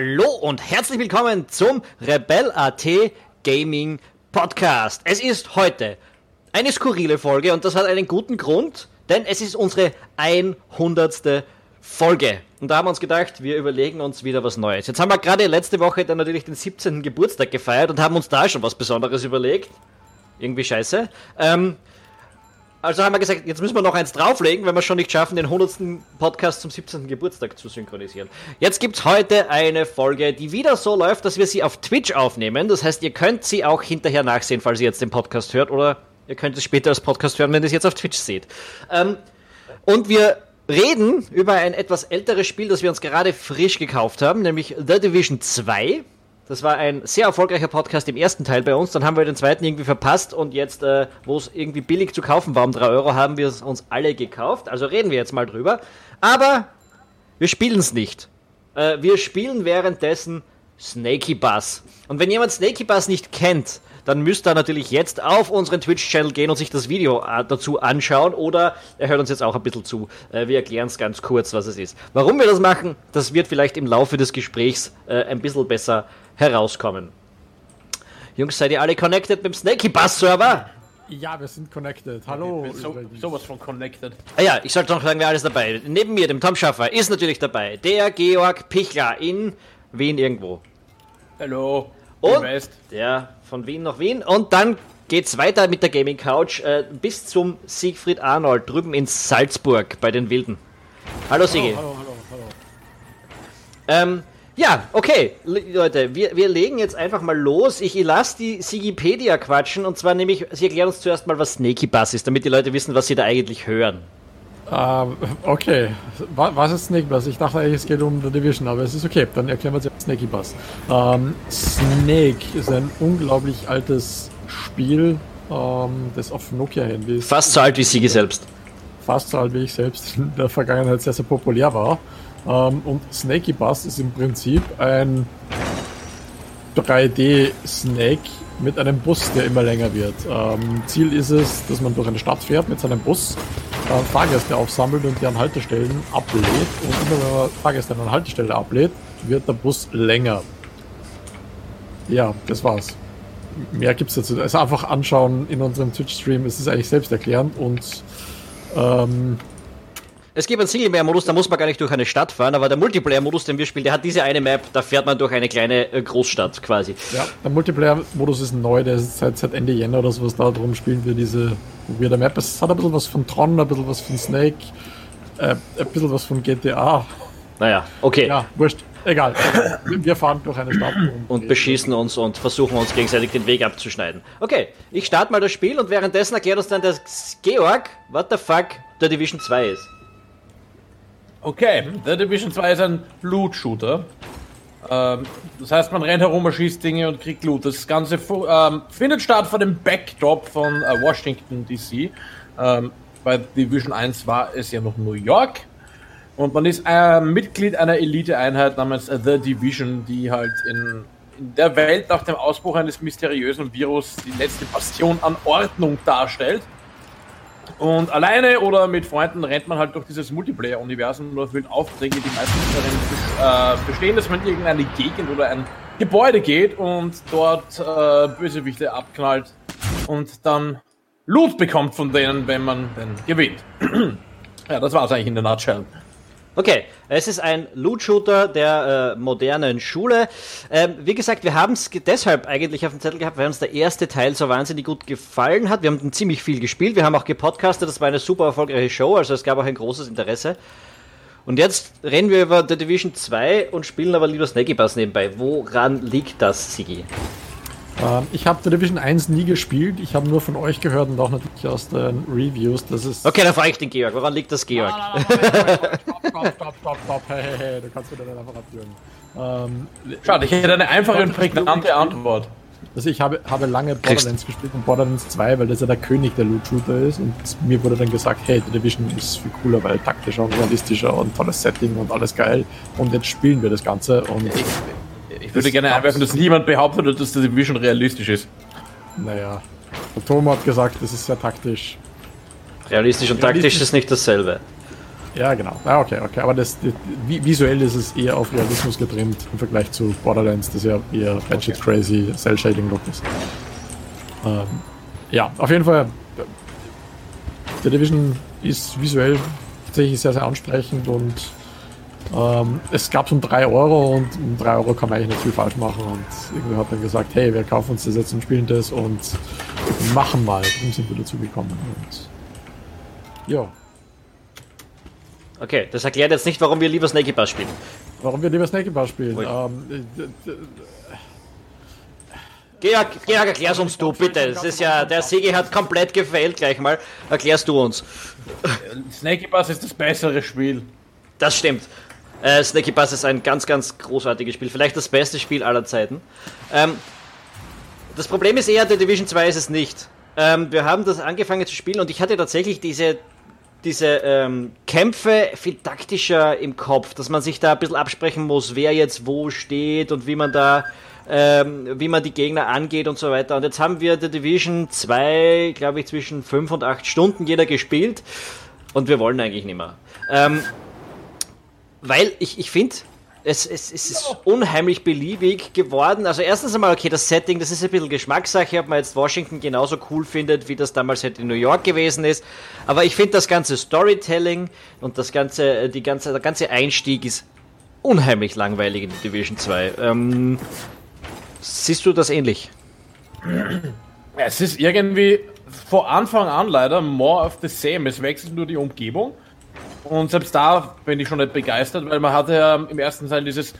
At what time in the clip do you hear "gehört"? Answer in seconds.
260.80-261.08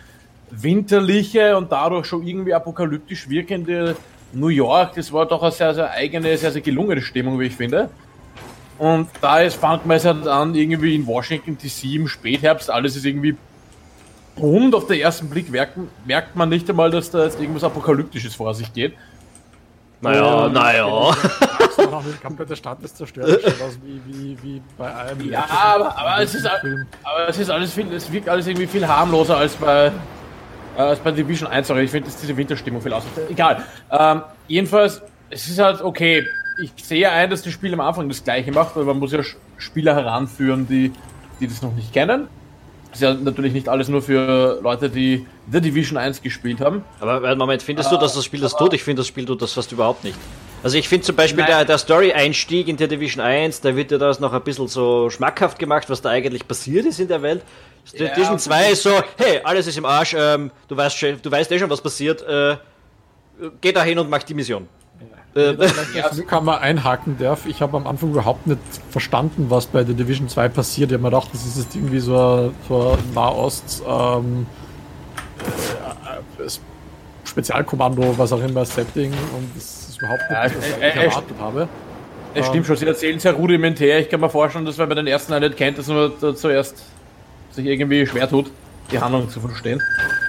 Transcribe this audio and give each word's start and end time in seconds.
winterliche 0.50 1.56
und 1.56 1.72
dadurch 1.72 2.06
schon 2.06 2.26
irgendwie 2.26 2.54
apokalyptisch 2.54 3.28
wirkende 3.28 3.96
New 4.32 4.48
York. 4.48 4.94
Das 4.94 5.12
war 5.12 5.26
doch 5.26 5.42
eine 5.42 5.52
sehr, 5.52 5.74
sehr 5.74 5.90
eigene, 5.90 6.36
sehr, 6.36 6.52
sehr 6.52 6.60
gelungene 6.60 7.00
Stimmung, 7.00 7.40
wie 7.40 7.46
ich 7.46 7.56
finde. 7.56 7.88
Und 8.78 9.08
da 9.20 9.40
ist 9.40 9.56
fängt 9.56 9.86
man 9.86 9.96
es 9.96 10.04
halt 10.04 10.26
an, 10.26 10.54
irgendwie 10.54 10.94
in 10.94 11.06
Washington 11.06 11.56
DC 11.58 11.96
im 11.96 12.08
Spätherbst, 12.08 12.70
alles 12.70 12.94
ist 12.94 13.04
irgendwie 13.04 13.36
rund. 14.38 14.74
Auf 14.74 14.86
den 14.86 15.00
ersten 15.00 15.28
Blick 15.28 15.50
merkt, 15.50 15.78
merkt 16.06 16.36
man 16.36 16.48
nicht 16.48 16.68
einmal, 16.70 16.90
dass 16.90 17.10
da 17.10 17.24
jetzt 17.24 17.40
irgendwas 17.40 17.64
Apokalyptisches 17.64 18.34
vor 18.34 18.54
sich 18.54 18.72
geht. 18.72 18.94
Naja, 20.00 20.46
ähm, 20.46 20.52
naja. 20.52 21.10
Die 21.78 22.22
komplette 22.22 22.56
Stadt 22.56 22.82
ist 22.82 22.96
zerstört, 22.96 23.44
aus 23.44 23.78
wie, 23.84 24.00
wie, 24.06 24.42
wie 24.42 24.62
bei 24.76 24.94
einem. 24.94 25.30
Ja, 25.30 25.46
aber, 25.48 25.96
aber, 25.96 26.22
es 26.22 26.34
ist, 26.34 26.46
aber 26.46 27.28
es 27.28 27.38
ist 27.38 27.50
alles 27.50 27.72
viel, 27.72 27.92
es 27.92 28.10
wirkt 28.10 28.28
alles 28.28 28.46
irgendwie 28.46 28.66
viel 28.66 28.86
harmloser 28.86 29.36
als 29.36 29.54
bei, 29.54 29.92
äh, 30.76 30.80
als 30.80 30.98
bei 30.98 31.12
Division 31.12 31.48
1. 31.48 31.70
Aber 31.70 31.80
ich 31.80 31.90
finde 31.90 32.10
diese 32.10 32.36
Winterstimmung 32.36 32.80
viel 32.80 32.92
aus. 32.92 33.04
Egal. 33.28 33.64
Ähm, 33.90 34.22
jedenfalls, 34.48 35.02
es 35.30 35.48
ist 35.48 35.58
halt 35.58 35.80
okay. 35.80 36.26
Ich 36.60 36.72
sehe 36.84 37.08
ein, 37.10 37.30
dass 37.30 37.42
das 37.42 37.52
Spiel 37.52 37.72
am 37.72 37.80
Anfang 37.80 38.08
das 38.08 38.24
gleiche 38.24 38.50
macht, 38.50 38.74
weil 38.74 38.84
man 38.84 38.98
muss 38.98 39.12
ja 39.12 39.20
Spieler 39.56 39.94
heranführen, 39.94 40.66
die, 40.66 40.92
die 41.38 41.46
das 41.46 41.62
noch 41.62 41.72
nicht 41.72 41.92
kennen. 41.92 42.28
Das 42.90 43.00
ist 43.00 43.02
ja 43.02 43.14
natürlich 43.14 43.52
nicht 43.52 43.68
alles 43.68 43.88
nur 43.88 44.00
für 44.00 44.60
Leute, 44.62 44.88
die 44.88 45.26
The 45.50 45.60
Division 45.60 45.98
1 45.98 46.22
gespielt 46.22 46.60
haben. 46.60 46.84
Aber 47.00 47.34
Moment, 47.36 47.62
findest 47.62 47.92
du, 47.92 47.96
dass 47.96 48.14
das 48.14 48.24
Spiel 48.24 48.40
das 48.40 48.56
tut? 48.56 48.72
Ich 48.72 48.82
finde, 48.82 49.00
das 49.00 49.06
Spiel 49.06 49.26
tut 49.26 49.42
das 49.42 49.52
fast 49.52 49.72
überhaupt 49.72 50.04
nicht. 50.04 50.16
Also 50.62 50.76
ich 50.76 50.88
finde 50.88 51.04
zum 51.06 51.14
Beispiel 51.14 51.44
der, 51.44 51.64
der 51.64 51.78
Story-Einstieg 51.78 52.66
in 52.66 52.76
The 52.76 52.88
Division 52.88 53.22
1, 53.22 53.60
da 53.60 53.76
wird 53.76 53.92
ja 53.92 53.98
das 53.98 54.18
noch 54.18 54.32
ein 54.32 54.42
bisschen 54.42 54.66
so 54.66 55.08
schmackhaft 55.08 55.58
gemacht, 55.58 55.88
was 55.88 56.02
da 56.02 56.10
eigentlich 56.10 56.48
passiert 56.48 56.84
ist 56.84 56.98
in 56.98 57.08
der 57.08 57.22
Welt. 57.22 57.42
The 57.84 58.04
ja, 58.04 58.14
Division 58.14 58.38
2 58.38 58.72
ist 58.72 58.82
so, 58.82 58.90
hey, 59.16 59.40
alles 59.44 59.66
ist 59.66 59.78
im 59.78 59.84
Arsch, 59.84 60.14
ähm, 60.18 60.50
du, 60.66 60.76
weißt 60.76 61.02
du 61.22 61.30
weißt 61.30 61.52
eh 61.52 61.58
schon, 61.58 61.70
was 61.70 61.80
passiert, 61.80 62.22
äh, 62.22 62.56
geh 63.60 63.72
da 63.72 63.84
hin 63.84 63.98
und 63.98 64.10
mach 64.10 64.22
die 64.24 64.34
Mission. 64.34 64.68
Äh, 65.34 65.54
ja, 65.94 66.10
kann 66.26 66.44
man 66.44 66.58
einhaken 66.58 67.16
darf. 67.18 67.46
Ich 67.46 67.62
habe 67.62 67.76
am 67.76 67.86
Anfang 67.86 68.10
überhaupt 68.10 68.46
nicht 68.46 68.58
verstanden, 68.90 69.46
was 69.50 69.66
bei 69.66 69.84
der 69.84 69.94
Division 69.94 70.28
2 70.28 70.48
passiert. 70.48 70.90
Ich 70.90 70.94
habe 70.94 71.02
mir 71.02 71.10
gedacht, 71.10 71.28
das 71.32 71.46
ist 71.46 71.58
jetzt 71.58 71.76
irgendwie 71.76 72.00
so 72.00 72.16
ein, 72.16 72.54
so 72.66 72.96
ein 72.96 73.14
Nahost 73.14 73.82
ähm, 73.86 74.46
äh, 76.38 76.48
Spezialkommando, 77.24 78.14
was 78.16 78.32
auch 78.32 78.42
immer, 78.42 78.64
Setting 78.64 79.12
und 79.12 79.50
das 79.54 79.90
ist 79.90 79.98
überhaupt 79.98 80.22
nicht 80.28 80.56
was 80.56 80.68
ich 80.68 80.82
äh, 80.82 81.04
erwartet 81.04 81.36
habe. 81.38 81.68
Es 82.34 82.46
stimmt 82.46 82.66
schon, 82.66 82.76
sie 82.76 82.86
erzählen 82.86 83.18
sehr 83.18 83.32
rudimentär. 83.32 84.00
Ich 84.00 84.08
kann 84.08 84.20
mir 84.20 84.28
vorstellen, 84.28 84.64
dass 84.64 84.78
wenn 84.78 84.88
man 84.88 84.96
den 84.96 85.06
ersten 85.06 85.32
einen 85.32 85.48
nicht 85.48 85.56
kennt, 85.56 85.78
dass 85.78 85.88
man 85.88 86.12
zuerst 86.36 86.82
sich 87.52 87.66
irgendwie 87.66 88.06
schwer 88.06 88.28
tut 88.28 88.50
die 88.90 88.98
Handlung 88.98 89.28
zu 89.28 89.40
verstehen. 89.40 89.82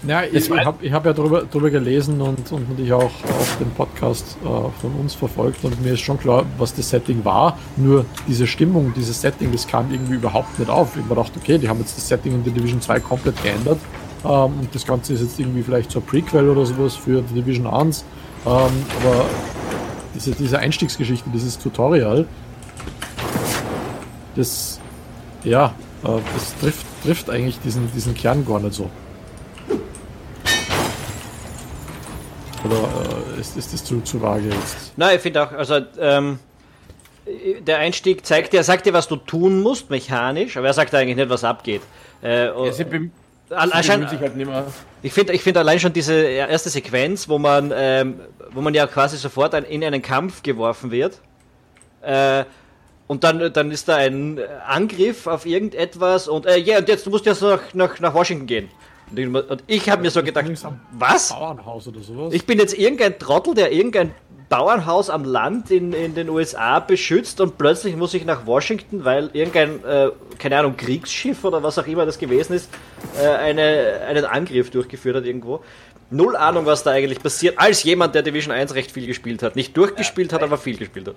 Ja, 0.08 0.24
ich, 0.24 0.50
ich 0.50 0.51
habe 0.51 0.92
hab 0.92 1.06
ja 1.06 1.13
darüber, 1.13 1.44
drüber 1.44 1.70
gelesen 1.70 2.22
und, 2.22 2.51
und 2.51 2.70
natürlich 2.70 2.94
auch 2.94 3.04
auf 3.04 3.58
dem 3.60 3.70
Podcast 3.72 4.38
äh, 4.44 4.46
von 4.46 4.94
uns 5.00 5.13
verfolgt 5.13 5.63
und 5.63 5.82
mir 5.82 5.94
ist 5.94 6.01
schon 6.01 6.18
klar, 6.18 6.46
was 6.58 6.74
das 6.74 6.89
Setting 6.89 7.24
war. 7.25 7.58
Nur 7.75 8.06
diese 8.28 8.48
Stimmung, 8.48 8.94
dieses 8.96 9.20
Setting, 9.20 9.51
das 9.51 9.68
kam 9.68 9.92
irgendwie 9.92 10.16
überhaupt 10.16 10.58
nicht 10.58 10.70
auf. 10.70 10.96
Ich 10.96 11.04
habe 11.04 11.16
gedacht, 11.16 11.32
okay, 11.36 11.58
die 11.58 11.68
haben 11.68 11.80
jetzt 11.80 11.98
das 11.98 12.08
Setting 12.08 12.34
in 12.34 12.44
der 12.44 12.54
Division 12.54 12.82
2 12.82 13.00
komplett 13.01 13.42
geändert 13.44 13.80
ähm, 14.24 14.60
und 14.60 14.70
das 14.74 14.86
Ganze 14.86 15.13
ist 15.13 15.22
jetzt 15.22 15.39
irgendwie 15.39 15.63
vielleicht 15.63 15.92
so 15.92 16.00
ein 16.00 16.06
Prequel 16.06 16.50
oder 16.50 16.66
sowas 16.66 16.96
für 16.96 17.22
die 17.22 17.34
Division 17.34 17.68
1. 17.68 18.06
Ähm, 18.46 18.51
aber 18.51 19.25
diese, 20.16 20.32
diese 20.32 20.60
Einstiegsgeschichte, 20.60 21.30
dieses 21.30 21.58
Tutorial, 21.58 22.25
das, 24.36 24.80
ja, 25.44 25.74
das 26.03 26.58
trifft 26.60 26.86
trifft 27.03 27.29
eigentlich 27.29 27.60
diesen, 27.60 27.91
diesen 27.94 28.13
Kern 28.13 28.46
gar 28.46 28.60
nicht 28.60 28.74
so. 28.74 28.89
Oder 32.65 33.36
äh, 33.38 33.39
ist, 33.39 33.58
ist 33.58 33.74
das 33.74 33.84
zu, 33.84 34.01
zu 34.01 34.22
vage 34.22 34.50
jetzt? 34.50 34.94
Nein, 34.98 35.15
ich 35.15 35.22
finde 35.22 35.44
auch, 35.44 35.51
also 35.53 35.79
ähm, 36.00 36.39
der 37.62 37.79
Einstieg 37.79 38.25
zeigt 38.25 38.53
dir, 38.53 38.63
sagt 38.63 38.86
dir, 38.86 38.94
was 38.94 39.08
du 39.08 39.15
tun 39.15 39.62
musst, 39.62 39.89
mechanisch, 39.89 40.58
aber 40.58 40.68
er 40.68 40.74
sagt 40.74 40.94
eigentlich 40.94 41.15
nicht, 41.15 41.29
was 41.29 41.44
abgeht. 41.44 41.82
Äh, 42.22 42.48
ja, 42.48 42.72
sie 42.72 42.84
halt 42.84 44.68
ich 45.01 45.13
finde 45.13 45.34
ich 45.34 45.41
find 45.41 45.58
allein 45.58 45.79
schon 45.79 45.94
diese 45.94 46.13
erste 46.13 46.70
Sequenz, 46.70 47.27
wo 47.27 47.39
man, 47.39 47.74
ähm, 47.75 48.20
wo 48.51 48.62
man 48.62 48.74
ja 48.74 48.86
quasi 48.86 49.18
sofort 49.18 49.53
in 49.53 49.84
einen 49.84 50.01
Kampf 50.01 50.44
geworfen 50.44 50.91
wird. 50.91 51.20
Äh, 52.01 52.44
und 53.10 53.24
dann, 53.24 53.51
dann 53.51 53.72
ist 53.72 53.89
da 53.89 53.96
ein 53.96 54.39
Angriff 54.68 55.25
auf 55.25 55.48
irgendetwas 55.48 56.28
und 56.28 56.46
äh, 56.46 56.58
ja, 56.58 56.78
und 56.78 56.88
jetzt 56.88 57.08
du 57.08 57.10
musst 57.10 57.25
jetzt 57.25 57.42
nach, 57.42 57.74
nach, 57.74 58.00
nach 58.00 58.13
Washington 58.13 58.46
gehen. 58.46 58.70
Und 59.12 59.63
ich 59.66 59.89
habe 59.89 60.04
mir 60.04 60.12
so 60.12 60.22
gedacht, 60.22 60.46
was? 60.92 61.30
Bauernhaus 61.30 61.88
oder 61.88 62.01
sowas? 62.01 62.32
Ich 62.32 62.46
bin 62.46 62.60
jetzt 62.60 62.78
irgendein 62.78 63.18
Trottel, 63.18 63.56
der 63.56 63.72
irgendein 63.72 64.12
Bauernhaus 64.48 65.10
am 65.10 65.24
Land 65.24 65.72
in, 65.72 65.92
in 65.94 66.13
den 66.13 66.30
USA 66.30 66.80
beschützt 66.80 67.42
und 67.42 67.58
plötzlich 67.58 67.96
muss 67.96 68.13
ich 68.13 68.25
nach 68.25 68.46
Washington, 68.46 69.04
weil 69.06 69.32
irgendein, 69.34 69.84
äh, 69.84 70.12
keine 70.38 70.60
Ahnung, 70.60 70.78
Kriegsschiff 70.78 71.44
oder 71.44 71.63
was 71.63 71.80
auch 71.80 71.88
immer 71.88 72.06
das 72.06 72.20
gewesen 72.20 72.54
ist, 72.54 72.70
äh, 73.20 73.28
eine, 73.28 74.01
einen 74.08 74.25
Angriff 74.25 74.70
durchgeführt 74.70 75.16
hat 75.16 75.25
irgendwo. 75.25 75.62
Null 76.12 76.36
Ahnung, 76.36 76.68
was 76.68 76.84
da 76.84 76.92
eigentlich 76.92 77.24
passiert, 77.24 77.58
als 77.58 77.84
jemand, 77.84 78.13
der 78.13 78.22
Division 78.22 78.54
1 78.54 78.75
recht 78.75 78.92
viel 78.92 79.08
gespielt 79.08 79.42
hat. 79.42 79.56
Nicht 79.56 79.75
durchgespielt 79.75 80.32
hat, 80.32 80.44
aber 80.44 80.60
viel 80.60 80.78
gespielt 80.78 81.08
hat. 81.08 81.16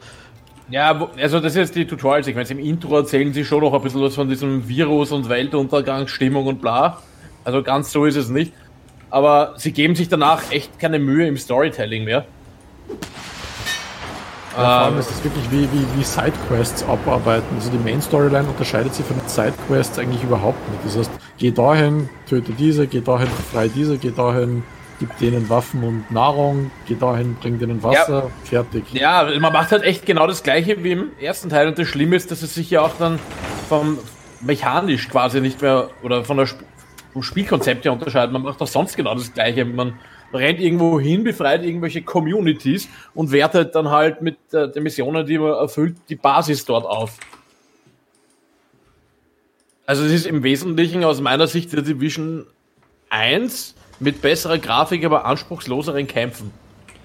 Ja, 0.73 1.07
also 1.19 1.39
das 1.39 1.53
ist 1.53 1.59
jetzt 1.59 1.75
die 1.75 1.87
Tutorial-Sequenz. 1.87 2.51
Im 2.51 2.59
Intro 2.59 2.97
erzählen 2.97 3.31
sie 3.35 3.45
schon 3.45 3.61
noch 3.61 3.75
ein 3.75 3.83
bisschen 3.83 4.01
was 4.01 4.15
von 4.15 4.27
diesem 4.27 4.67
Virus 4.67 5.13
und 5.13 5.29
Weltuntergangsstimmung 5.29 6.47
und 6.47 6.63
bla. 6.63 7.03
Also 7.45 7.63
ganz 7.63 7.93
so 7.93 8.07
ist 8.07 8.17
es 8.17 8.31
nicht. 8.31 8.55
Aber 9.11 9.53
sie 9.59 9.73
geben 9.73 9.95
sich 9.95 10.09
danach 10.09 10.51
echt 10.51 10.79
keine 10.79 10.99
Mühe 10.99 11.27
im 11.27 11.37
Storytelling 11.37 12.05
mehr. 12.05 12.25
Ja, 14.57 14.57
vor 14.57 14.65
allem 14.65 14.99
ist 14.99 15.11
es 15.11 15.23
wirklich 15.23 15.45
wie, 15.51 15.69
wie, 15.73 15.87
wie 15.99 16.03
Sidequests 16.03 16.83
abarbeiten. 16.85 17.55
Also 17.55 17.71
die 17.71 17.77
Main 17.77 18.01
Storyline 18.01 18.49
unterscheidet 18.49 18.95
sich 18.95 19.05
von 19.05 19.19
den 19.19 19.29
Sidequests 19.29 19.99
eigentlich 19.99 20.23
überhaupt 20.23 20.67
nicht. 20.71 20.87
Das 20.87 20.97
heißt, 20.97 21.11
geh 21.37 21.51
dahin, 21.51 22.09
töte 22.27 22.53
diese, 22.53 22.87
geh 22.87 23.03
dahin, 23.03 23.29
befreie 23.29 23.69
diese, 23.69 23.99
geh 23.99 24.11
dahin, 24.11 24.63
gib 24.99 25.17
denen 25.19 25.49
Waffen 25.49 25.83
und 25.83 26.11
Nahrung, 26.11 26.71
geh 26.87 26.95
dahin, 26.95 27.35
bring 27.35 27.59
denen 27.59 27.83
Wasser, 27.83 28.25
ja. 28.25 28.31
fertig. 28.45 28.85
Ja, 28.93 29.29
man 29.41 29.53
macht 29.53 29.73
halt 29.73 29.83
echt 29.83 30.07
genau 30.07 30.27
das 30.27 30.43
gleiche 30.43 30.83
wie 30.85 30.93
im 30.93 31.11
ersten 31.21 31.49
Teil 31.49 31.69
und 31.69 31.79
das 31.79 31.89
Schlimme 31.89 32.17
ist, 32.17 32.31
dass 32.31 32.43
es 32.43 32.55
sich 32.55 32.71
ja 32.71 32.83
auch 32.83 32.97
dann 32.99 33.19
vom 33.69 33.99
mechanisch 34.41 35.09
quasi 35.09 35.41
nicht 35.41 35.63
mehr 35.63 35.91
oder 36.03 36.25
von 36.25 36.37
der 36.37 36.45
Sp 36.51 36.65
vom 37.13 37.23
Spielkonzept 37.23 37.85
her 37.85 37.93
unterscheidet. 37.93 38.33
Man 38.33 38.43
macht 38.43 38.63
auch 38.63 38.67
sonst 38.67 38.97
genau 38.97 39.15
das 39.15 39.35
gleiche. 39.35 39.67
Man 39.67 39.99
rennt 40.33 40.61
irgendwo 40.61 40.99
hin, 40.99 41.25
befreit 41.25 41.63
irgendwelche 41.63 42.03
Communities 42.03 42.89
und 43.15 43.33
wertet 43.33 43.75
dann 43.75 43.91
halt 43.91 44.23
mit 44.23 44.39
äh, 44.53 44.71
den 44.71 44.83
Missionen, 44.83 45.27
die 45.27 45.39
man 45.39 45.53
erfüllt, 45.53 45.97
die 46.09 46.17
Basis 46.17 46.65
dort 46.65 46.87
auf. 46.87 47.19
Also 49.85 50.05
es 50.05 50.13
ist 50.13 50.27
im 50.27 50.43
Wesentlichen 50.43 51.05
aus 51.05 51.21
meiner 51.21 51.47
Sicht 51.47 51.73
der 51.73 51.83
Division 51.83 52.47
1 53.11 53.75
mit 54.03 54.21
besserer 54.21 54.59
Grafik, 54.59 55.05
aber 55.05 55.25
anspruchsloseren 55.25 56.07
Kämpfen. 56.07 56.51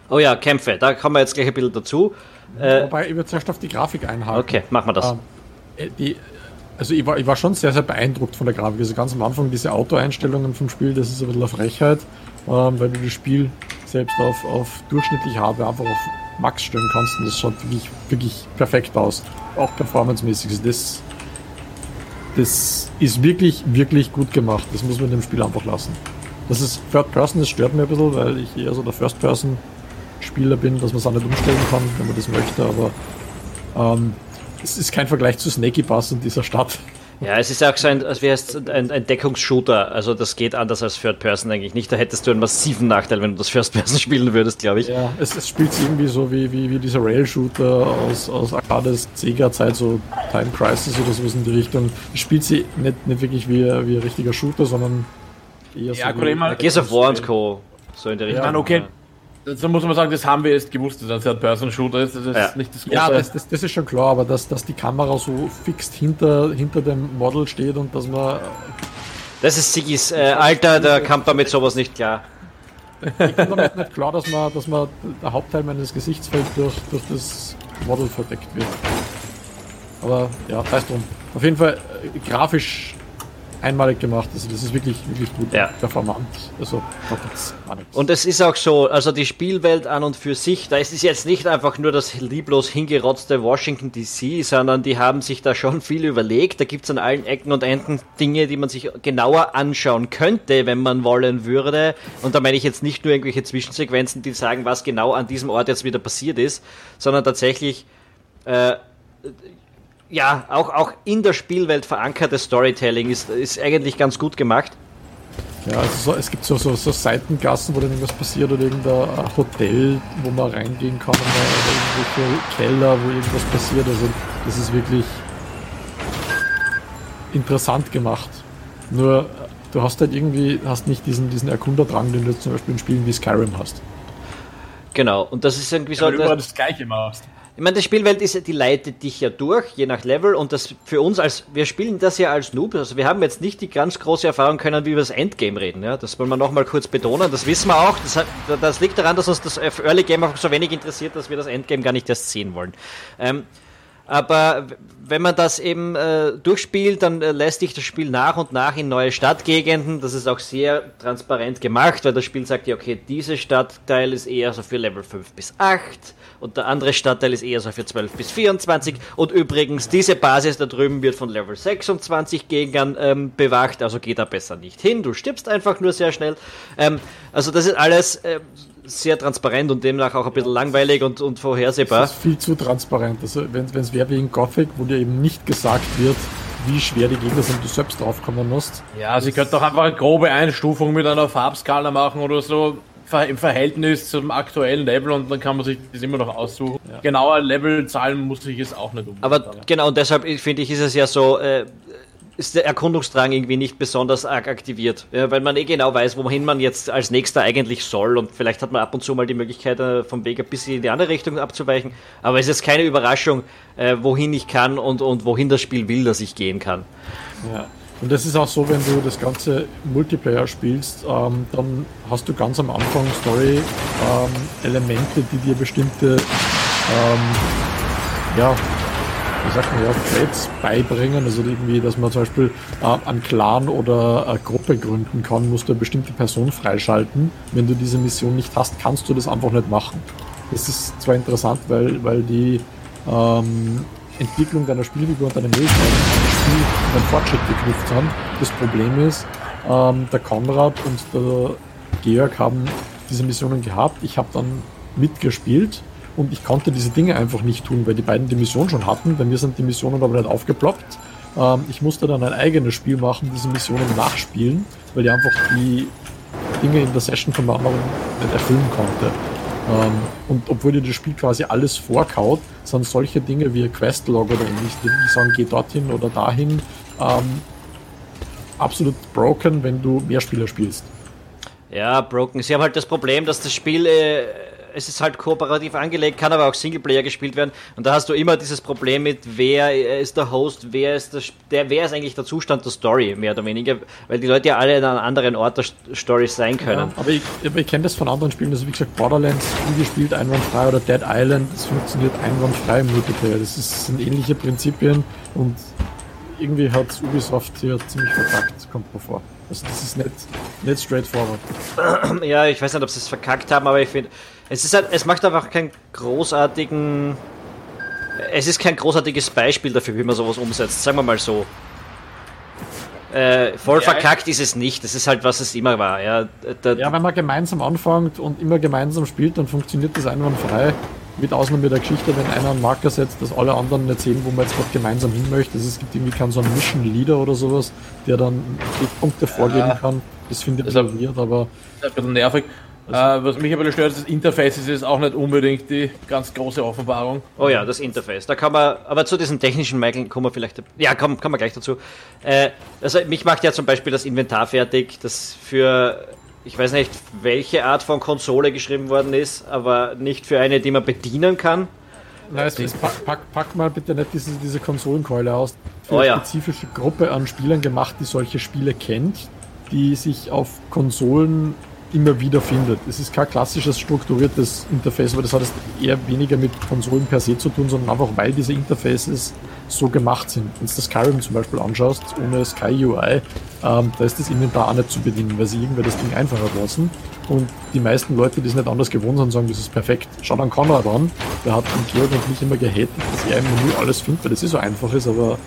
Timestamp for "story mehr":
292.72-293.32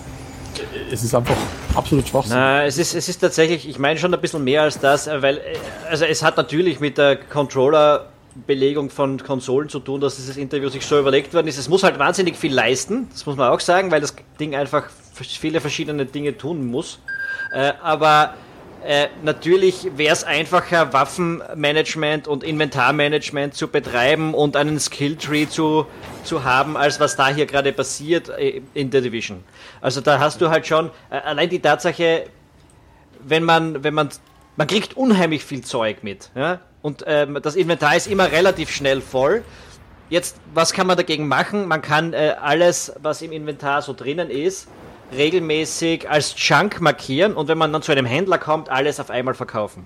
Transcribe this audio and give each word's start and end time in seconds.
es 0.90 1.02
ist 1.02 1.14
einfach 1.14 1.36
absolut 1.74 2.08
Schwachsinn. 2.08 2.36
Na, 2.36 2.64
es 2.64 2.78
ist, 2.78 2.94
es 2.94 3.08
ist 3.08 3.18
tatsächlich, 3.18 3.68
ich 3.68 3.78
meine 3.78 3.98
schon 3.98 4.12
ein 4.12 4.20
bisschen 4.20 4.44
mehr 4.44 4.62
als 4.62 4.78
das, 4.78 5.06
weil, 5.06 5.40
also 5.88 6.04
es 6.04 6.22
hat 6.22 6.36
natürlich 6.36 6.80
mit 6.80 6.98
der 6.98 7.16
Controller 7.16 8.10
Belegung 8.46 8.90
von 8.90 9.18
Konsolen 9.18 9.68
zu 9.68 9.80
tun, 9.80 10.00
dass 10.00 10.16
dieses 10.16 10.36
Interview 10.36 10.68
sich 10.68 10.86
so 10.86 10.98
überlegt 10.98 11.34
worden 11.34 11.48
ist. 11.48 11.58
Es 11.58 11.68
muss 11.68 11.82
halt 11.82 11.98
wahnsinnig 11.98 12.36
viel 12.36 12.52
leisten, 12.52 13.08
das 13.12 13.26
muss 13.26 13.36
man 13.36 13.50
auch 13.50 13.60
sagen, 13.60 13.90
weil 13.90 14.00
das 14.00 14.14
Ding 14.38 14.54
einfach 14.54 14.88
viele 15.14 15.60
verschiedene 15.60 16.06
Dinge 16.06 16.36
tun 16.36 16.66
muss. 16.66 17.00
Äh, 17.52 17.72
aber 17.82 18.34
äh, 18.84 19.08
natürlich 19.22 19.88
wäre 19.96 20.12
es 20.12 20.24
einfacher, 20.24 20.92
Waffenmanagement 20.92 22.26
und 22.26 22.42
Inventarmanagement 22.42 23.54
zu 23.54 23.68
betreiben 23.68 24.32
und 24.32 24.56
einen 24.56 24.80
Skilltree 24.80 25.46
zu, 25.46 25.86
zu 26.24 26.44
haben, 26.44 26.76
als 26.76 26.98
was 26.98 27.16
da 27.16 27.28
hier 27.28 27.46
gerade 27.46 27.72
passiert 27.72 28.30
äh, 28.30 28.62
in 28.72 28.90
der 28.90 29.02
Division. 29.02 29.44
Also 29.80 30.00
da 30.00 30.18
hast 30.18 30.40
du 30.40 30.48
halt 30.48 30.66
schon, 30.66 30.90
äh, 31.10 31.16
allein 31.16 31.50
die 31.50 31.60
Tatsache, 31.60 32.24
wenn 33.22 33.44
man, 33.44 33.84
wenn 33.84 33.94
man, 33.94 34.08
man 34.56 34.66
kriegt 34.66 34.96
unheimlich 34.96 35.44
viel 35.44 35.62
Zeug 35.62 36.02
mit, 36.02 36.30
ja? 36.34 36.60
und 36.80 37.04
ähm, 37.06 37.38
das 37.42 37.56
Inventar 37.56 37.96
ist 37.96 38.06
immer 38.06 38.32
relativ 38.32 38.70
schnell 38.70 39.02
voll. 39.02 39.44
Jetzt, 40.08 40.38
was 40.54 40.72
kann 40.72 40.86
man 40.86 40.96
dagegen 40.96 41.28
machen? 41.28 41.68
Man 41.68 41.82
kann 41.82 42.14
äh, 42.14 42.34
alles, 42.40 42.92
was 43.00 43.22
im 43.22 43.30
Inventar 43.30 43.82
so 43.82 43.92
drinnen 43.92 44.30
ist, 44.30 44.68
regelmäßig 45.12 46.08
als 46.08 46.34
Junk 46.36 46.80
markieren 46.80 47.34
und 47.34 47.48
wenn 47.48 47.58
man 47.58 47.72
dann 47.72 47.82
zu 47.82 47.92
einem 47.92 48.06
Händler 48.06 48.38
kommt, 48.38 48.68
alles 48.68 49.00
auf 49.00 49.10
einmal 49.10 49.34
verkaufen. 49.34 49.84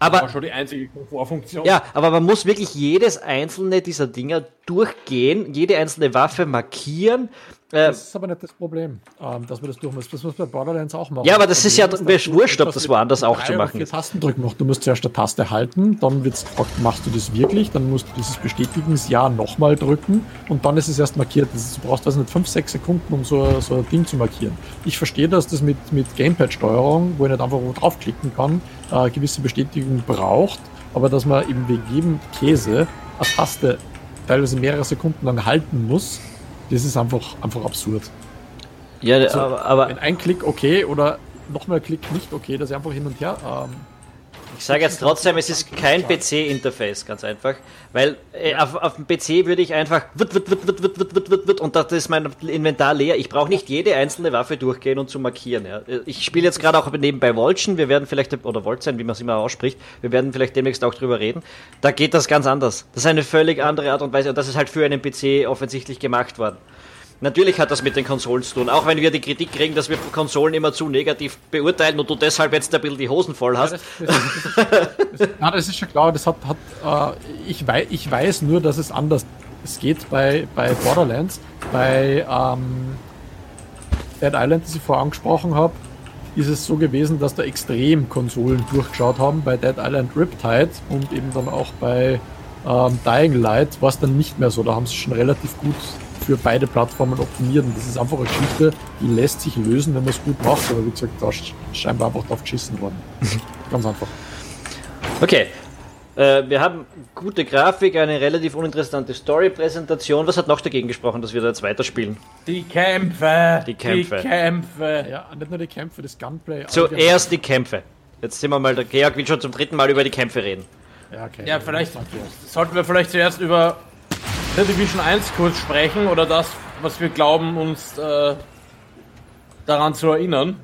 Aber, 0.00 0.30
schon 0.30 0.42
die 0.42 0.50
einzige 0.50 0.88
Komfortfunktion. 0.88 1.66
Ja, 1.66 1.82
aber 1.92 2.10
man 2.10 2.24
muss 2.24 2.46
wirklich 2.46 2.74
jedes 2.74 3.18
einzelne 3.18 3.82
dieser 3.82 4.06
Dinger 4.06 4.44
durchgehen, 4.64 5.52
jede 5.52 5.76
einzelne 5.76 6.14
Waffe 6.14 6.46
markieren, 6.46 7.28
das 7.70 8.08
ist 8.08 8.16
aber 8.16 8.26
nicht 8.26 8.42
das 8.42 8.52
Problem, 8.52 9.00
ähm, 9.20 9.46
dass 9.46 9.60
man 9.60 9.70
das 9.70 9.76
durch 9.76 9.94
muss. 9.94 10.08
Das 10.08 10.22
muss 10.24 10.34
bei 10.34 10.44
Borderlands 10.44 10.94
auch 10.94 11.08
machen. 11.10 11.24
Ja, 11.24 11.36
aber 11.36 11.46
das, 11.46 11.58
das 11.58 11.66
ist 11.66 11.76
ja 11.76 11.86
ist 11.86 12.32
wurscht, 12.32 12.60
ob 12.60 12.72
das 12.72 12.88
woanders 12.88 13.22
auch 13.22 13.42
zu 13.44 13.52
machen 13.52 13.80
ist. 13.80 13.90
Tasten 13.90 14.18
drücken 14.18 14.42
noch. 14.42 14.54
Du 14.54 14.64
musst 14.64 14.82
zuerst 14.82 15.04
eine 15.04 15.12
Taste 15.12 15.50
halten, 15.50 15.98
dann 16.00 16.24
wird's 16.24 16.44
gefragt, 16.44 16.70
machst 16.80 17.06
du 17.06 17.10
das 17.10 17.32
wirklich, 17.32 17.70
dann 17.70 17.88
musst 17.88 18.08
du 18.08 18.12
dieses 18.16 18.36
Bestätigungsja 18.38 19.28
nochmal 19.28 19.76
drücken 19.76 20.26
und 20.48 20.64
dann 20.64 20.76
ist 20.76 20.88
es 20.88 20.98
erst 20.98 21.16
markiert. 21.16 21.48
Du 21.54 21.88
brauchst 21.88 22.06
also 22.06 22.20
nicht 22.20 22.30
5, 22.30 22.48
6 22.48 22.72
Sekunden, 22.72 23.14
um 23.14 23.24
so, 23.24 23.60
so 23.60 23.76
ein 23.76 23.86
Ding 23.88 24.04
zu 24.04 24.16
markieren. 24.16 24.56
Ich 24.84 24.98
verstehe, 24.98 25.28
dass 25.28 25.46
das 25.46 25.62
mit, 25.62 25.76
mit 25.92 26.16
Gamepad-Steuerung, 26.16 27.14
wo 27.18 27.26
ich 27.26 27.30
nicht 27.30 27.40
einfach 27.40 27.60
draufklicken 27.78 28.34
kann, 28.34 28.60
äh, 28.90 29.10
gewisse 29.10 29.40
Bestätigung 29.42 30.02
braucht, 30.06 30.58
aber 30.92 31.08
dass 31.08 31.24
man 31.24 31.48
eben 31.48 31.68
wegen 31.68 31.82
jedem 31.92 32.20
Käse 32.38 32.88
eine 33.18 33.28
Taste 33.36 33.78
teilweise 34.26 34.56
mehrere 34.56 34.84
Sekunden 34.84 35.24
lang 35.24 35.44
halten 35.44 35.86
muss, 35.86 36.20
das 36.70 36.84
ist 36.84 36.96
einfach, 36.96 37.36
einfach 37.40 37.64
absurd. 37.64 38.02
Ja, 39.00 39.16
also, 39.16 39.40
aber, 39.40 39.64
aber. 39.64 39.88
Wenn 39.88 39.98
ein 39.98 40.18
Klick 40.18 40.44
okay 40.44 40.84
oder 40.84 41.18
nochmal 41.52 41.80
Klick 41.80 42.12
nicht 42.12 42.32
okay, 42.32 42.56
dass 42.56 42.70
er 42.70 42.78
einfach 42.78 42.92
hin 42.92 43.06
und 43.06 43.20
her 43.20 43.36
ähm, 43.44 43.70
ich 44.60 44.66
sage 44.66 44.82
jetzt 44.82 45.00
trotzdem, 45.00 45.38
es 45.38 45.48
ist 45.48 45.74
kein 45.74 46.06
PC-Interface, 46.06 47.06
ganz 47.06 47.24
einfach. 47.24 47.54
Weil 47.94 48.18
äh, 48.34 48.54
auf, 48.56 48.74
auf, 48.74 48.96
dem 48.96 49.06
PC 49.06 49.46
würde 49.46 49.62
ich 49.62 49.72
einfach 49.72 50.02
wird, 50.14 50.34
wird, 50.34 50.50
wird, 50.50 50.66
wird, 50.66 50.82
wird, 50.82 50.94
wird, 50.94 51.14
wird, 51.14 51.30
wird, 51.30 51.46
wird, 51.48 51.60
und 51.62 51.74
das 51.74 51.90
ist 51.92 52.10
mein 52.10 52.28
Inventar 52.42 52.92
leer. 52.92 53.16
Ich 53.16 53.30
brauche 53.30 53.48
nicht 53.48 53.70
jede 53.70 53.96
einzelne 53.96 54.32
Waffe 54.32 54.58
durchgehen 54.58 54.98
und 54.98 55.08
zu 55.08 55.18
markieren. 55.18 55.64
Ja. 55.64 55.80
Ich 56.04 56.26
spiele 56.26 56.44
jetzt 56.44 56.60
gerade 56.60 56.78
auch 56.78 56.92
nebenbei 56.92 57.34
Wolchen. 57.36 57.78
Wir 57.78 57.88
werden 57.88 58.06
vielleicht, 58.06 58.44
oder 58.44 58.62
Wolzen, 58.66 58.98
wie 58.98 59.04
man 59.04 59.14
es 59.14 59.20
immer 59.22 59.36
ausspricht, 59.36 59.78
wir 60.02 60.12
werden 60.12 60.30
vielleicht 60.30 60.54
demnächst 60.54 60.84
auch 60.84 60.92
drüber 60.92 61.20
reden. 61.20 61.42
Da 61.80 61.90
geht 61.90 62.12
das 62.12 62.28
ganz 62.28 62.46
anders. 62.46 62.84
Das 62.92 63.04
ist 63.04 63.06
eine 63.06 63.22
völlig 63.22 63.62
andere 63.62 63.90
Art 63.90 64.02
und 64.02 64.12
Weise 64.12 64.28
und 64.28 64.36
das 64.36 64.46
ist 64.46 64.56
halt 64.56 64.68
für 64.68 64.84
einen 64.84 65.00
PC 65.00 65.48
offensichtlich 65.48 66.00
gemacht 66.00 66.38
worden. 66.38 66.58
Natürlich 67.22 67.60
hat 67.60 67.70
das 67.70 67.82
mit 67.82 67.96
den 67.96 68.04
Konsolen 68.04 68.42
zu 68.42 68.54
tun, 68.54 68.70
auch 68.70 68.86
wenn 68.86 68.98
wir 68.98 69.10
die 69.10 69.20
Kritik 69.20 69.52
kriegen, 69.52 69.74
dass 69.74 69.90
wir 69.90 69.98
Konsolen 70.12 70.54
immer 70.54 70.72
zu 70.72 70.88
negativ 70.88 71.36
beurteilen 71.50 72.00
und 72.00 72.08
du 72.08 72.14
deshalb 72.14 72.54
jetzt 72.54 72.74
ein 72.74 72.80
bisschen 72.80 72.96
die 72.96 73.10
Hosen 73.10 73.34
voll 73.34 73.58
hast. 73.58 73.72
Ja, 73.72 74.06
das, 74.06 74.88
das, 75.18 75.28
ja, 75.38 75.50
das 75.50 75.68
ist 75.68 75.76
schon 75.76 75.88
klar, 75.88 76.12
das 76.12 76.26
hat, 76.26 76.36
hat 76.46 77.16
äh, 77.18 77.50
ich, 77.50 77.66
weiß, 77.66 77.86
ich 77.90 78.10
weiß 78.10 78.42
nur, 78.42 78.62
dass 78.62 78.78
es 78.78 78.90
anders 78.90 79.26
es 79.64 79.78
geht 79.78 80.08
bei, 80.08 80.46
bei 80.54 80.72
Borderlands, 80.72 81.40
bei 81.72 82.24
ähm, 82.28 82.96
Dead 84.20 84.32
Island, 84.34 84.64
das 84.64 84.74
ich 84.74 84.82
vorher 84.82 85.02
angesprochen 85.02 85.54
habe, 85.54 85.74
ist 86.36 86.48
es 86.48 86.64
so 86.64 86.76
gewesen, 86.76 87.18
dass 87.18 87.34
da 87.34 87.42
extrem 87.42 88.08
Konsolen 88.08 88.64
durchgeschaut 88.72 89.18
haben. 89.18 89.42
Bei 89.42 89.56
Dead 89.56 89.76
Island 89.78 90.16
Riptide 90.16 90.70
und 90.88 91.12
eben 91.12 91.32
dann 91.34 91.48
auch 91.48 91.72
bei 91.80 92.20
ähm, 92.66 92.98
Dying 93.04 93.34
Light 93.34 93.80
war 93.82 93.88
es 93.88 93.98
dann 93.98 94.16
nicht 94.16 94.38
mehr 94.38 94.50
so. 94.50 94.62
Da 94.62 94.74
haben 94.74 94.86
sie 94.86 94.94
schon 94.94 95.12
relativ 95.12 95.58
gut 95.58 95.74
für 96.30 96.36
beide 96.36 96.68
Plattformen 96.68 97.18
optimiert. 97.18 97.64
Und 97.64 97.76
das 97.76 97.88
ist 97.88 97.98
einfach 97.98 98.16
eine 98.16 98.26
Geschichte, 98.26 98.72
die 99.00 99.08
lässt 99.08 99.40
sich 99.40 99.56
lösen, 99.56 99.94
wenn 99.96 100.04
man 100.04 100.10
es 100.10 100.22
gut 100.22 100.40
macht. 100.44 100.70
Aber 100.70 100.86
wie 100.86 100.90
gesagt, 100.90 101.12
da 101.20 101.28
ist 101.28 101.52
scheinbar 101.72 102.06
einfach 102.06 102.24
drauf 102.24 102.42
geschissen 102.42 102.80
worden. 102.80 102.96
Ganz 103.70 103.84
einfach. 103.84 104.06
Okay. 105.20 105.46
Äh, 106.14 106.48
wir 106.48 106.60
haben 106.60 106.86
gute 107.16 107.44
Grafik, 107.44 107.96
eine 107.96 108.20
relativ 108.20 108.54
uninteressante 108.54 109.12
Story-Präsentation. 109.12 110.24
Was 110.28 110.36
hat 110.36 110.46
noch 110.46 110.60
dagegen 110.60 110.86
gesprochen, 110.86 111.20
dass 111.20 111.34
wir 111.34 111.40
da 111.40 111.48
jetzt 111.48 111.64
weiterspielen? 111.64 112.16
Die 112.46 112.62
Kämpfe. 112.62 113.64
Die 113.66 113.74
Kämpfe. 113.74 114.16
Die 114.16 114.28
Kämpfe. 114.28 115.06
Ja, 115.10 115.26
nicht 115.36 115.50
nur 115.50 115.58
die 115.58 115.66
Kämpfe, 115.66 116.00
das 116.00 116.16
Gunplay. 116.16 116.64
Zuerst 116.68 117.32
die 117.32 117.38
Kämpfe. 117.38 117.82
Jetzt 118.22 118.38
sind 118.38 118.50
wir 118.50 118.60
mal, 118.60 118.76
der 118.76 118.84
Georg 118.84 119.16
will 119.16 119.26
schon 119.26 119.40
zum 119.40 119.50
dritten 119.50 119.74
Mal 119.74 119.90
über 119.90 120.04
die 120.04 120.10
Kämpfe 120.10 120.44
reden. 120.44 120.64
Ja, 121.12 121.24
okay. 121.24 121.42
Ja, 121.44 121.58
vielleicht 121.58 121.92
sollten 122.46 122.74
wir 122.76 122.84
vielleicht 122.84 123.10
zuerst 123.10 123.40
über 123.40 123.78
The 124.56 124.64
Division 124.64 125.00
1 125.00 125.32
kurz 125.36 125.58
sprechen 125.58 126.08
oder 126.08 126.26
das, 126.26 126.50
was 126.82 127.00
wir 127.00 127.08
glauben, 127.08 127.56
uns 127.56 127.96
äh, 127.96 128.34
daran 129.64 129.94
zu 129.94 130.10
erinnern. 130.10 130.56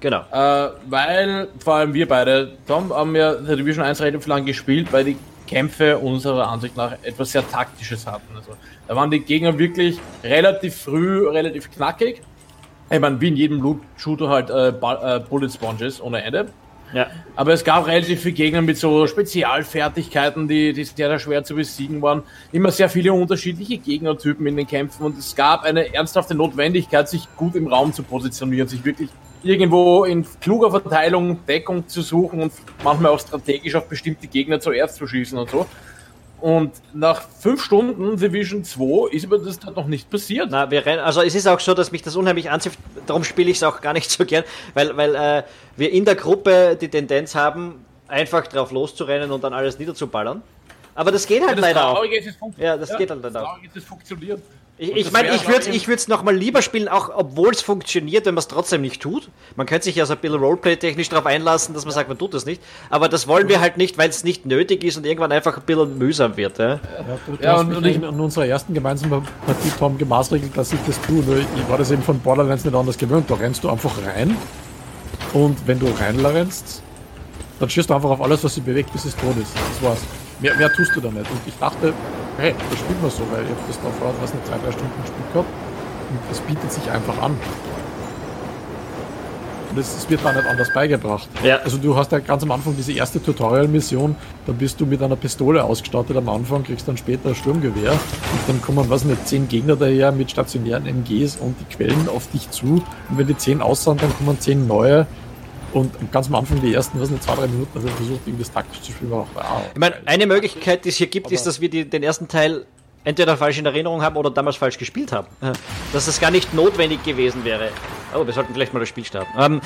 Genau. 0.00 0.22
Äh, 0.32 0.70
weil 0.86 1.48
vor 1.62 1.74
allem 1.74 1.92
wir 1.92 2.08
beide, 2.08 2.56
Tom, 2.66 2.92
haben 2.92 3.14
ja 3.14 3.34
The 3.34 3.56
Division 3.56 3.84
1 3.84 4.00
relativ 4.00 4.26
lang 4.26 4.46
gespielt, 4.46 4.92
weil 4.92 5.04
die 5.04 5.16
Kämpfe 5.46 5.98
unserer 5.98 6.48
Ansicht 6.48 6.76
nach 6.76 6.92
etwas 7.02 7.32
sehr 7.32 7.48
Taktisches 7.48 8.06
hatten. 8.06 8.34
Also, 8.34 8.52
da 8.86 8.96
waren 8.96 9.10
die 9.10 9.20
Gegner 9.20 9.58
wirklich 9.58 9.98
relativ 10.24 10.76
früh, 10.76 11.28
relativ 11.28 11.70
knackig. 11.70 12.22
Ich 12.90 13.00
meine, 13.00 13.20
wie 13.20 13.28
in 13.28 13.36
jedem 13.36 13.60
Loot-Shooter 13.60 14.30
halt 14.30 14.48
äh, 14.48 14.68
äh, 14.68 15.20
Bullet 15.20 15.50
Sponges 15.50 16.00
ohne 16.00 16.22
Ende. 16.22 16.48
Ja. 16.92 17.08
Aber 17.36 17.52
es 17.52 17.64
gab 17.64 17.86
relativ 17.86 18.22
viele 18.22 18.34
Gegner 18.34 18.62
mit 18.62 18.78
so 18.78 19.06
Spezialfertigkeiten, 19.06 20.48
die, 20.48 20.72
die 20.72 20.84
sehr, 20.84 21.08
sehr 21.08 21.18
schwer 21.18 21.44
zu 21.44 21.54
besiegen 21.54 22.02
waren. 22.02 22.22
Immer 22.52 22.70
sehr 22.70 22.88
viele 22.88 23.12
unterschiedliche 23.12 23.78
Gegnertypen 23.78 24.46
in 24.46 24.56
den 24.56 24.66
Kämpfen 24.66 25.04
und 25.04 25.18
es 25.18 25.36
gab 25.36 25.62
eine 25.64 25.94
ernsthafte 25.94 26.34
Notwendigkeit, 26.34 27.08
sich 27.08 27.28
gut 27.36 27.54
im 27.54 27.66
Raum 27.66 27.92
zu 27.92 28.02
positionieren, 28.02 28.68
sich 28.68 28.84
wirklich 28.84 29.10
irgendwo 29.42 30.04
in 30.04 30.26
kluger 30.40 30.70
Verteilung 30.70 31.44
Deckung 31.46 31.86
zu 31.86 32.02
suchen 32.02 32.40
und 32.42 32.52
manchmal 32.82 33.12
auch 33.12 33.20
strategisch 33.20 33.74
auf 33.74 33.88
bestimmte 33.88 34.26
Gegner 34.26 34.60
zuerst 34.60 34.96
zu 34.96 35.06
schießen 35.06 35.38
und 35.38 35.50
so. 35.50 35.66
Und 36.40 36.72
nach 36.94 37.22
fünf 37.22 37.64
Stunden 37.64 38.16
Division 38.16 38.62
2 38.62 39.10
ist 39.10 39.26
aber 39.26 39.38
das 39.38 39.58
dann 39.58 39.74
noch 39.74 39.86
nicht 39.86 40.08
passiert. 40.08 40.48
Na, 40.50 40.70
wir 40.70 40.86
rennen, 40.86 41.00
also 41.00 41.20
es 41.20 41.34
ist 41.34 41.48
auch 41.48 41.58
so, 41.58 41.74
dass 41.74 41.90
mich 41.90 42.02
das 42.02 42.14
unheimlich 42.14 42.48
anzieht, 42.50 42.74
darum 43.06 43.24
spiele 43.24 43.50
ich 43.50 43.56
es 43.56 43.62
auch 43.64 43.80
gar 43.80 43.92
nicht 43.92 44.08
so 44.10 44.24
gern, 44.24 44.44
weil, 44.74 44.96
weil 44.96 45.14
äh, 45.16 45.42
wir 45.76 45.90
in 45.90 46.04
der 46.04 46.14
Gruppe 46.14 46.76
die 46.80 46.88
Tendenz 46.88 47.34
haben, 47.34 47.84
einfach 48.06 48.46
drauf 48.46 48.70
loszurennen 48.70 49.32
und 49.32 49.42
dann 49.42 49.52
alles 49.52 49.78
niederzuballern. 49.78 50.42
Aber 50.94 51.12
das 51.12 51.26
geht 51.26 51.42
halt 51.42 51.58
das 51.58 51.60
leider 51.60 51.88
auch. 51.88 52.02
Ist, 52.04 52.38
Ja, 52.56 52.76
das 52.76 52.96
geht 52.96 53.10
halt 53.10 53.22
leider 53.22 53.40
das 53.40 53.44
auch. 53.44 53.58
Es 53.74 53.84
funktioniert. 53.84 54.40
Ich, 54.80 54.92
ich 54.94 55.04
das 55.04 55.12
meine, 55.12 55.28
wäre, 55.28 55.36
ich 55.36 55.48
würde 55.48 55.70
ich 55.70 55.88
es 55.88 56.06
nochmal 56.06 56.36
lieber 56.36 56.62
spielen, 56.62 56.86
auch 56.86 57.10
obwohl 57.12 57.50
es 57.50 57.60
funktioniert, 57.62 58.26
wenn 58.26 58.34
man 58.34 58.38
es 58.40 58.46
trotzdem 58.46 58.80
nicht 58.80 59.02
tut. 59.02 59.28
Man 59.56 59.66
könnte 59.66 59.84
sich 59.86 59.96
ja 59.96 60.06
so 60.06 60.12
ein 60.12 60.20
bisschen 60.20 60.38
Roleplay-technisch 60.38 61.08
darauf 61.08 61.26
einlassen, 61.26 61.74
dass 61.74 61.84
man 61.84 61.92
sagt, 61.92 62.08
man 62.08 62.16
tut 62.16 62.32
es 62.34 62.46
nicht. 62.46 62.62
Aber 62.88 63.08
das 63.08 63.26
wollen 63.26 63.48
wir 63.48 63.60
halt 63.60 63.76
nicht, 63.76 63.98
weil 63.98 64.08
es 64.08 64.22
nicht 64.22 64.46
nötig 64.46 64.84
ist 64.84 64.96
und 64.96 65.04
irgendwann 65.04 65.32
einfach 65.32 65.56
ein 65.56 65.64
bisschen 65.64 65.98
mühsam 65.98 66.36
wird. 66.36 66.58
Ja? 66.58 66.68
Ja, 66.68 66.78
du, 67.26 67.32
du 67.36 67.42
Ja, 67.42 67.52
hast 67.54 67.60
und- 67.62 67.68
mich 67.70 67.76
und 67.78 67.84
ich- 67.86 67.96
in, 67.96 68.04
unserer 68.04 68.46
ersten 68.46 68.72
gemeinsamen 68.72 69.26
Partie, 69.46 69.72
Tom, 69.78 69.98
gemaßregelt, 69.98 70.56
dass 70.56 70.72
ich 70.72 70.78
das 70.86 71.00
tue. 71.02 71.24
Nur 71.24 71.38
ich 71.38 71.46
war 71.68 71.78
das 71.78 71.90
eben 71.90 72.02
von 72.02 72.20
Borderlands 72.20 72.64
nicht 72.64 72.74
anders 72.76 72.96
gewöhnt. 72.96 73.28
Da 73.28 73.34
rennst 73.34 73.64
du 73.64 73.70
einfach 73.70 73.92
rein 74.06 74.36
und 75.32 75.56
wenn 75.66 75.80
du 75.80 75.86
reinrennst, 75.88 76.82
dann 77.58 77.68
schießt 77.68 77.90
du 77.90 77.94
einfach 77.94 78.10
auf 78.10 78.20
alles, 78.22 78.44
was 78.44 78.54
sich 78.54 78.62
bewegt, 78.62 78.92
bis 78.92 79.04
es 79.04 79.16
tot 79.16 79.36
ist. 79.42 79.50
Das 79.56 79.82
war's. 79.82 79.98
Mehr, 80.40 80.54
mehr 80.56 80.72
tust 80.72 80.94
du 80.94 81.00
da 81.00 81.10
nicht. 81.10 81.30
Und 81.30 81.40
ich 81.46 81.54
dachte, 81.58 81.92
hey, 82.38 82.54
das 82.70 82.78
spielt 82.78 83.02
man 83.02 83.10
so, 83.10 83.22
weil 83.30 83.42
ich 83.42 83.50
hab 83.50 83.66
das 83.66 83.76
da 83.80 83.88
vor, 83.98 84.14
was 84.20 84.32
nicht, 84.32 84.46
zwei, 84.46 84.56
drei 84.58 84.72
Stunden 84.72 85.02
gespielt 85.02 85.32
gehabt. 85.32 85.48
Und 86.10 86.18
es 86.30 86.40
bietet 86.40 86.72
sich 86.72 86.90
einfach 86.90 87.20
an. 87.20 87.36
Und 89.70 89.78
es, 89.78 89.96
es 89.96 90.08
wird 90.08 90.24
da 90.24 90.32
nicht 90.32 90.46
anders 90.46 90.72
beigebracht. 90.72 91.28
Ja. 91.42 91.56
Also 91.58 91.76
du 91.76 91.94
hast 91.94 92.12
ja 92.12 92.20
ganz 92.20 92.42
am 92.42 92.52
Anfang 92.52 92.74
diese 92.76 92.92
erste 92.92 93.22
Tutorial-Mission, 93.22 94.16
da 94.46 94.52
bist 94.52 94.80
du 94.80 94.86
mit 94.86 95.02
einer 95.02 95.16
Pistole 95.16 95.62
ausgestattet 95.62 96.16
am 96.16 96.28
Anfang, 96.28 96.62
kriegst 96.62 96.88
dann 96.88 96.96
später 96.96 97.30
ein 97.30 97.34
Sturmgewehr 97.34 97.92
und 97.92 98.00
dann 98.46 98.62
kommen, 98.62 98.88
was 98.88 99.04
nicht, 99.04 99.28
zehn 99.28 99.48
Gegner 99.48 99.76
daher 99.76 100.10
mit 100.12 100.30
stationären 100.30 100.86
MGs 100.86 101.36
und 101.36 101.56
die 101.60 101.76
quellen 101.76 102.08
auf 102.08 102.30
dich 102.30 102.50
zu 102.50 102.82
und 103.10 103.18
wenn 103.18 103.26
die 103.26 103.36
zehn 103.36 103.60
aus 103.60 103.84
sind, 103.84 104.02
dann 104.02 104.16
kommen 104.16 104.40
zehn 104.40 104.66
neue 104.66 105.06
und 105.72 106.12
ganz 106.12 106.28
am 106.28 106.34
Anfang 106.36 106.60
die 106.60 106.72
ersten, 106.74 107.00
was 107.00 107.10
nicht, 107.10 107.22
zwei, 107.22 107.34
drei 107.34 107.46
Minuten, 107.46 107.70
also 107.74 107.88
versucht 107.88 108.20
irgendwie 108.26 108.42
das 108.44 108.52
taktisch 108.52 108.80
zu 108.82 108.92
spielen, 108.92 109.10
war 109.10 109.20
auch, 109.20 109.26
wow. 109.34 109.62
Ich 109.72 109.78
meine, 109.78 109.96
eine 110.06 110.26
Möglichkeit, 110.26 110.84
die 110.84 110.88
es 110.90 110.96
hier 110.96 111.06
gibt, 111.08 111.30
ist, 111.30 111.46
dass 111.46 111.60
wir 111.60 111.68
die, 111.70 111.84
den 111.88 112.02
ersten 112.02 112.28
Teil 112.28 112.64
entweder 113.04 113.36
falsch 113.36 113.58
in 113.58 113.66
Erinnerung 113.66 114.02
haben 114.02 114.16
oder 114.16 114.30
damals 114.30 114.56
falsch 114.56 114.76
gespielt 114.78 115.12
haben. 115.12 115.26
Dass 115.92 116.06
das 116.06 116.20
gar 116.20 116.30
nicht 116.30 116.52
notwendig 116.54 117.02
gewesen 117.04 117.44
wäre. 117.44 117.68
Oh, 118.14 118.26
wir 118.26 118.32
sollten 118.32 118.52
vielleicht 118.52 118.74
mal 118.74 118.80
das 118.80 118.88
Spiel 118.88 119.04
starten. 119.04 119.30
Ähm, 119.38 119.60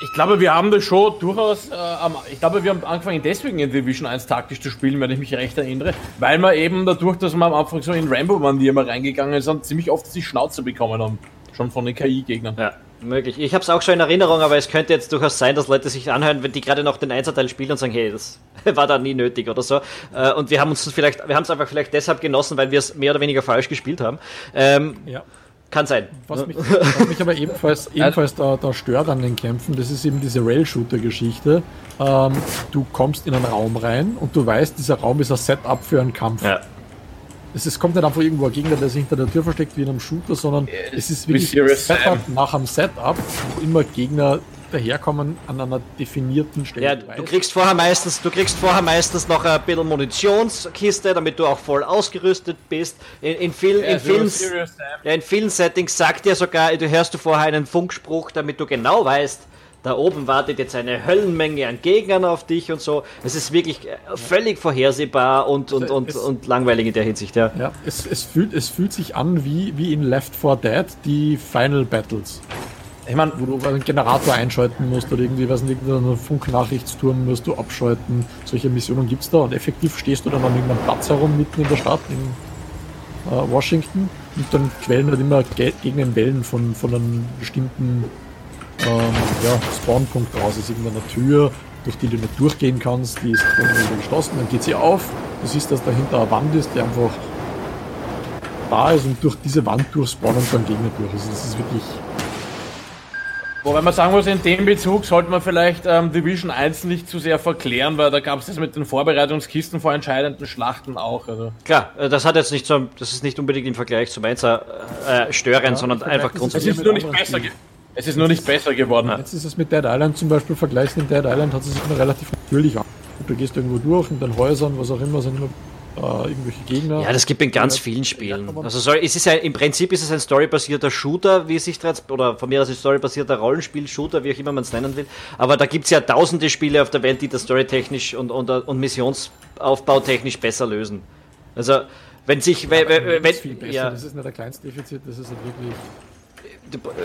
Ich 0.00 0.12
glaube, 0.14 0.38
wir 0.38 0.54
haben 0.54 0.70
das 0.70 0.84
schon 0.84 1.18
durchaus, 1.18 1.70
äh, 1.70 1.74
am- 1.74 2.14
ich 2.30 2.38
glaube, 2.38 2.62
wir 2.62 2.70
haben 2.70 2.84
angefangen 2.84 3.20
deswegen 3.20 3.58
in 3.58 3.72
Division 3.72 4.06
1 4.06 4.26
taktisch 4.26 4.60
zu 4.60 4.70
spielen, 4.70 5.00
wenn 5.00 5.10
ich 5.10 5.18
mich 5.18 5.34
recht 5.34 5.58
erinnere, 5.58 5.92
weil 6.20 6.38
wir 6.38 6.54
eben 6.54 6.86
dadurch, 6.86 7.16
dass 7.18 7.34
wir 7.34 7.44
am 7.44 7.52
Anfang 7.52 7.82
so 7.82 7.92
in 7.92 8.06
Rambo-Manier 8.06 8.72
mal 8.72 8.84
reingegangen 8.88 9.42
sind, 9.42 9.64
ziemlich 9.64 9.90
oft 9.90 10.14
die 10.14 10.22
Schnauze 10.22 10.62
bekommen 10.62 11.02
haben. 11.02 11.18
Schon 11.52 11.72
von 11.72 11.84
den 11.84 11.96
KI-Gegnern. 11.96 12.54
ja, 12.56 12.74
möglich. 13.02 13.38
Ich 13.38 13.54
habe 13.54 13.62
es 13.62 13.70
auch 13.70 13.82
schon 13.82 13.94
in 13.94 14.00
Erinnerung, 14.00 14.40
aber 14.40 14.56
es 14.56 14.68
könnte 14.68 14.92
jetzt 14.92 15.12
durchaus 15.12 15.38
sein, 15.38 15.54
dass 15.54 15.68
Leute 15.68 15.88
sich 15.88 16.10
anhören, 16.10 16.42
wenn 16.42 16.52
die 16.52 16.60
gerade 16.60 16.82
noch 16.82 16.96
den 16.96 17.10
Einzelteil 17.12 17.48
spielen 17.48 17.70
und 17.70 17.76
sagen, 17.78 17.92
hey, 17.92 18.10
das 18.10 18.38
war 18.74 18.86
da 18.86 18.98
nie 18.98 19.14
nötig 19.14 19.48
oder 19.48 19.62
so. 19.62 19.80
Äh, 20.14 20.32
Und 20.32 20.50
wir 20.50 20.60
haben 20.60 20.70
uns 20.70 20.90
vielleicht, 20.92 21.26
wir 21.28 21.34
haben 21.36 21.42
es 21.44 21.50
einfach 21.50 21.68
vielleicht 21.68 21.92
deshalb 21.92 22.20
genossen, 22.20 22.56
weil 22.56 22.70
wir 22.70 22.78
es 22.78 22.94
mehr 22.94 23.12
oder 23.12 23.20
weniger 23.20 23.42
falsch 23.42 23.68
gespielt 23.68 24.00
haben. 24.00 24.18
Ähm, 24.54 24.96
Ja. 25.06 25.22
kann 25.70 25.86
sein. 25.86 26.08
Was 26.28 26.46
mich, 26.46 26.56
was 26.56 27.08
mich 27.08 27.20
aber 27.20 27.34
ebenfalls, 27.34 27.86
ebenfalls 27.94 28.34
da, 28.34 28.56
da 28.56 28.72
stört 28.72 29.08
an 29.08 29.20
den 29.22 29.36
Kämpfen, 29.36 29.76
das 29.76 29.90
ist 29.90 30.04
eben 30.04 30.20
diese 30.20 30.40
Rail-Shooter-Geschichte. 30.44 31.62
Ähm, 32.00 32.32
du 32.72 32.86
kommst 32.92 33.26
in 33.26 33.34
einen 33.34 33.44
Raum 33.44 33.76
rein 33.76 34.16
und 34.18 34.34
du 34.34 34.44
weißt, 34.46 34.78
dieser 34.78 34.96
Raum 35.00 35.20
ist 35.20 35.30
ein 35.30 35.36
Setup 35.36 35.82
für 35.84 36.00
einen 36.00 36.12
Kampf. 36.12 36.42
Ja. 36.42 36.60
Es, 37.58 37.66
es 37.66 37.78
kommt 37.78 37.96
nicht 37.96 38.04
einfach 38.04 38.20
irgendwo 38.20 38.46
ein 38.46 38.52
Gegner, 38.52 38.76
der 38.76 38.88
sich 38.88 39.00
hinter 39.00 39.16
der 39.16 39.30
Tür 39.30 39.42
versteckt 39.42 39.76
wie 39.76 39.82
in 39.82 39.88
einem 39.88 40.00
Shooter, 40.00 40.36
sondern 40.36 40.68
es 40.92 41.10
ist 41.10 41.26
wie 41.26 41.34
wirklich 41.34 41.78
Setup 41.78 42.04
Sam. 42.04 42.34
nach 42.34 42.54
einem 42.54 42.66
Setup, 42.66 43.16
wo 43.16 43.60
immer 43.62 43.82
Gegner 43.82 44.38
daherkommen 44.70 45.36
an 45.46 45.60
einer 45.60 45.80
definierten 45.98 46.66
Stelle. 46.66 46.86
Ja, 46.86 46.94
Du 46.94 47.24
kriegst 47.24 47.52
vorher 47.52 47.74
meistens, 47.74 48.20
du 48.20 48.30
kriegst 48.30 48.56
vorher 48.58 48.82
meistens 48.82 49.26
noch 49.26 49.44
ein 49.44 49.60
bisschen 49.62 49.88
Munitionskiste, 49.88 51.14
damit 51.14 51.38
du 51.38 51.46
auch 51.46 51.58
voll 51.58 51.82
ausgerüstet 51.82 52.56
bist. 52.68 52.96
In, 53.20 53.36
in, 53.36 53.52
vielen, 53.52 53.82
in, 53.82 53.98
vielen, 53.98 54.28
Serious 54.28 54.72
ja, 55.04 55.12
in 55.12 55.22
vielen 55.22 55.50
Settings 55.50 55.96
sagt 55.96 56.26
dir 56.26 56.36
sogar, 56.36 56.76
du 56.76 56.88
hörst 56.88 57.14
du 57.14 57.18
vorher 57.18 57.46
einen 57.46 57.66
Funkspruch, 57.66 58.30
damit 58.30 58.60
du 58.60 58.66
genau 58.66 59.04
weißt, 59.04 59.47
da 59.82 59.96
oben 59.96 60.26
wartet 60.26 60.58
jetzt 60.58 60.74
eine 60.74 61.06
Höllenmenge 61.06 61.66
an 61.68 61.78
Gegnern 61.80 62.24
auf 62.24 62.44
dich 62.44 62.72
und 62.72 62.80
so. 62.80 63.04
Es 63.24 63.34
ist 63.34 63.52
wirklich 63.52 63.86
äh, 63.86 63.96
völlig 64.16 64.58
vorhersehbar 64.58 65.48
und, 65.48 65.72
und, 65.72 65.90
und, 65.90 66.08
Es- 66.08 66.16
und 66.16 66.46
langweilig 66.46 66.86
in 66.88 66.92
der 66.92 67.04
Hinsicht, 67.04 67.36
ja. 67.36 67.52
Ja, 67.58 67.72
es, 67.86 68.06
es, 68.06 68.24
fühlt, 68.24 68.52
es 68.54 68.68
fühlt 68.68 68.92
sich 68.92 69.14
an 69.16 69.44
wie, 69.44 69.72
wie 69.76 69.92
in 69.92 70.02
Left 70.02 70.34
4 70.34 70.56
Dead, 70.56 70.86
die 71.04 71.36
Final 71.36 71.84
Battles. 71.84 72.40
Ich 73.08 73.14
meine, 73.14 73.32
wo 73.38 73.46
du 73.56 73.66
einen 73.66 73.82
Generator 73.82 74.34
einschalten 74.34 74.90
musst 74.90 75.10
oder 75.10 75.22
irgendwie, 75.22 75.48
weiß 75.48 75.62
nicht, 75.62 75.80
einen 75.86 76.16
Funknachtsturm 76.16 77.24
musst 77.24 77.46
du 77.46 77.54
abschalten. 77.54 78.26
Solche 78.44 78.68
Missionen 78.68 79.08
gibt's 79.08 79.30
da 79.30 79.38
und 79.38 79.54
effektiv 79.54 79.96
stehst 79.96 80.26
du 80.26 80.30
dann 80.30 80.44
an 80.44 80.54
irgendeinem 80.54 80.82
Platz 80.84 81.08
herum 81.08 81.38
mitten 81.38 81.62
in 81.62 81.68
der 81.68 81.76
Stadt 81.76 82.00
in 82.10 83.32
äh, 83.32 83.50
Washington 83.50 84.10
und 84.36 84.44
dann 84.52 84.70
quellen 84.84 85.08
halt 85.08 85.20
immer 85.20 85.42
Ge 85.42 85.72
Gegner 85.82 86.02
in 86.02 86.16
Wellen 86.16 86.44
von, 86.44 86.74
von 86.74 86.94
einem 86.94 87.24
bestimmten 87.40 88.04
ähm, 88.88 89.14
ja, 89.44 89.58
Spawnpunkt 89.82 90.34
raus. 90.36 90.52
Es 90.52 90.58
ist 90.58 90.70
irgendeine 90.70 91.06
Tür, 91.08 91.50
durch 91.84 91.96
die 91.98 92.08
du 92.08 92.16
nicht 92.16 92.38
durchgehen 92.38 92.78
kannst, 92.78 93.22
die 93.22 93.32
ist 93.32 93.44
irgendwie 93.58 93.96
geschlossen, 93.96 94.32
dann 94.36 94.48
geht 94.48 94.62
sie 94.62 94.74
auf. 94.74 95.10
Du 95.42 95.48
siehst, 95.48 95.70
dass 95.70 95.82
dahinter 95.84 96.20
eine 96.20 96.30
Wand 96.30 96.54
ist, 96.54 96.70
die 96.74 96.80
einfach 96.80 97.10
da 98.70 98.90
ist 98.92 99.04
und 99.04 99.22
durch 99.22 99.36
diese 99.44 99.64
Wand 99.64 99.86
durchspawnen 99.92 100.42
dann 100.52 100.66
Gegner 100.66 100.90
durch. 100.98 101.12
Also 101.12 101.30
das 101.30 101.44
ist 101.44 101.58
wirklich 101.58 101.82
Wobei 103.64 103.82
man 103.82 103.92
sagen 103.92 104.12
muss, 104.12 104.26
in 104.26 104.40
dem 104.40 104.64
Bezug 104.64 105.04
sollte 105.04 105.30
man 105.30 105.42
vielleicht 105.42 105.84
ähm, 105.84 106.12
Division 106.12 106.50
1 106.50 106.84
nicht 106.84 107.08
zu 107.08 107.18
sehr 107.18 107.38
verklären, 107.38 107.98
weil 107.98 108.10
da 108.10 108.20
gab 108.20 108.38
es 108.38 108.46
das 108.46 108.58
mit 108.58 108.76
den 108.76 108.84
Vorbereitungskisten 108.84 109.80
vor 109.80 109.92
entscheidenden 109.92 110.46
Schlachten 110.46 110.96
auch. 110.96 111.28
Also. 111.28 111.52
Klar, 111.64 111.92
äh, 111.98 112.08
das 112.08 112.24
hat 112.24 112.36
jetzt 112.36 112.52
nicht 112.52 112.66
so, 112.66 112.88
das 112.98 113.12
ist 113.12 113.24
nicht 113.24 113.38
unbedingt 113.38 113.66
im 113.66 113.74
Vergleich 113.74 114.10
zum 114.10 114.22
Mainzer 114.22 114.64
äh, 115.06 115.32
störend, 115.32 115.76
sondern 115.76 115.98
Vergleich 115.98 116.14
einfach 116.14 116.30
ist 116.30 116.34
es 116.36 116.40
grundsätzlich. 116.40 116.76
ist 116.76 116.84
nur 116.84 116.94
nicht 116.94 117.10
besser, 117.10 117.40
ge 117.40 117.50
es 117.98 118.06
ist 118.06 118.16
nur 118.16 118.28
nicht 118.28 118.46
besser 118.46 118.74
geworden. 118.74 119.10
Jetzt 119.18 119.32
ist 119.34 119.44
es 119.44 119.56
mit 119.56 119.72
Dead 119.72 119.84
Island 119.84 120.16
zum 120.16 120.28
Beispiel 120.28 120.54
vergleichst. 120.54 120.96
In 120.96 121.08
Dead 121.08 121.24
Island 121.24 121.52
hat 121.52 121.62
es 121.62 121.72
sich 121.72 121.84
immer 121.84 121.98
relativ 121.98 122.30
natürlich 122.30 122.78
an. 122.78 122.84
Du 123.26 123.34
gehst 123.34 123.56
irgendwo 123.56 123.78
durch 123.78 124.10
in 124.12 124.20
den 124.20 124.36
Häusern, 124.36 124.78
was 124.78 124.92
auch 124.92 125.00
immer, 125.00 125.20
sind 125.20 125.36
immer 125.36 125.48
äh, 125.96 126.28
irgendwelche 126.28 126.62
Gegner. 126.64 127.00
Ja, 127.00 127.12
das 127.12 127.26
gibt 127.26 127.42
in 127.42 127.50
ganz 127.50 127.76
vielen 127.76 128.04
Spielen. 128.04 128.56
Also 128.56 128.78
soll, 128.78 129.00
es 129.02 129.16
ist 129.16 129.26
ja, 129.26 129.32
im 129.32 129.52
Prinzip 129.52 129.92
ist 129.92 130.04
es 130.04 130.12
ein 130.12 130.20
storybasierter 130.20 130.92
Shooter, 130.92 131.48
wie 131.48 131.58
sich 131.58 131.80
da 131.80 131.88
jetzt, 131.88 132.08
oder 132.08 132.36
von 132.38 132.48
mir 132.48 132.62
aus 132.62 132.68
ein 132.68 132.76
storybasierter 132.76 133.36
Rollenspiel-Shooter, 133.36 134.22
wie 134.22 134.32
auch 134.32 134.38
immer 134.38 134.52
man 134.52 134.62
es 134.62 134.72
nennen 134.72 134.94
will. 134.94 135.06
Aber 135.36 135.56
da 135.56 135.66
gibt 135.66 135.86
es 135.86 135.90
ja 135.90 136.00
tausende 136.00 136.50
Spiele 136.50 136.80
auf 136.80 136.90
der 136.90 137.02
Welt, 137.02 137.20
die 137.20 137.26
das 137.26 137.42
storytechnisch 137.42 138.14
und, 138.14 138.30
und, 138.30 138.48
und 138.48 138.78
Missionsaufbautechnisch 138.78 140.38
besser 140.38 140.66
lösen. 140.66 141.02
Also, 141.56 141.80
wenn 142.26 142.40
sich, 142.40 142.70
wenn, 142.70 142.88
wenn, 142.88 143.22
das 143.24 143.32
ist 143.32 143.40
viel 143.40 143.54
besser. 143.56 143.72
ja, 143.72 143.90
Das 143.90 144.04
ist 144.04 144.14
nicht 144.14 144.24
ein 144.24 144.32
Kleinstdefizit, 144.32 145.00
das 145.04 145.18
ist 145.18 145.30
halt 145.30 145.38
wirklich. 145.44 145.74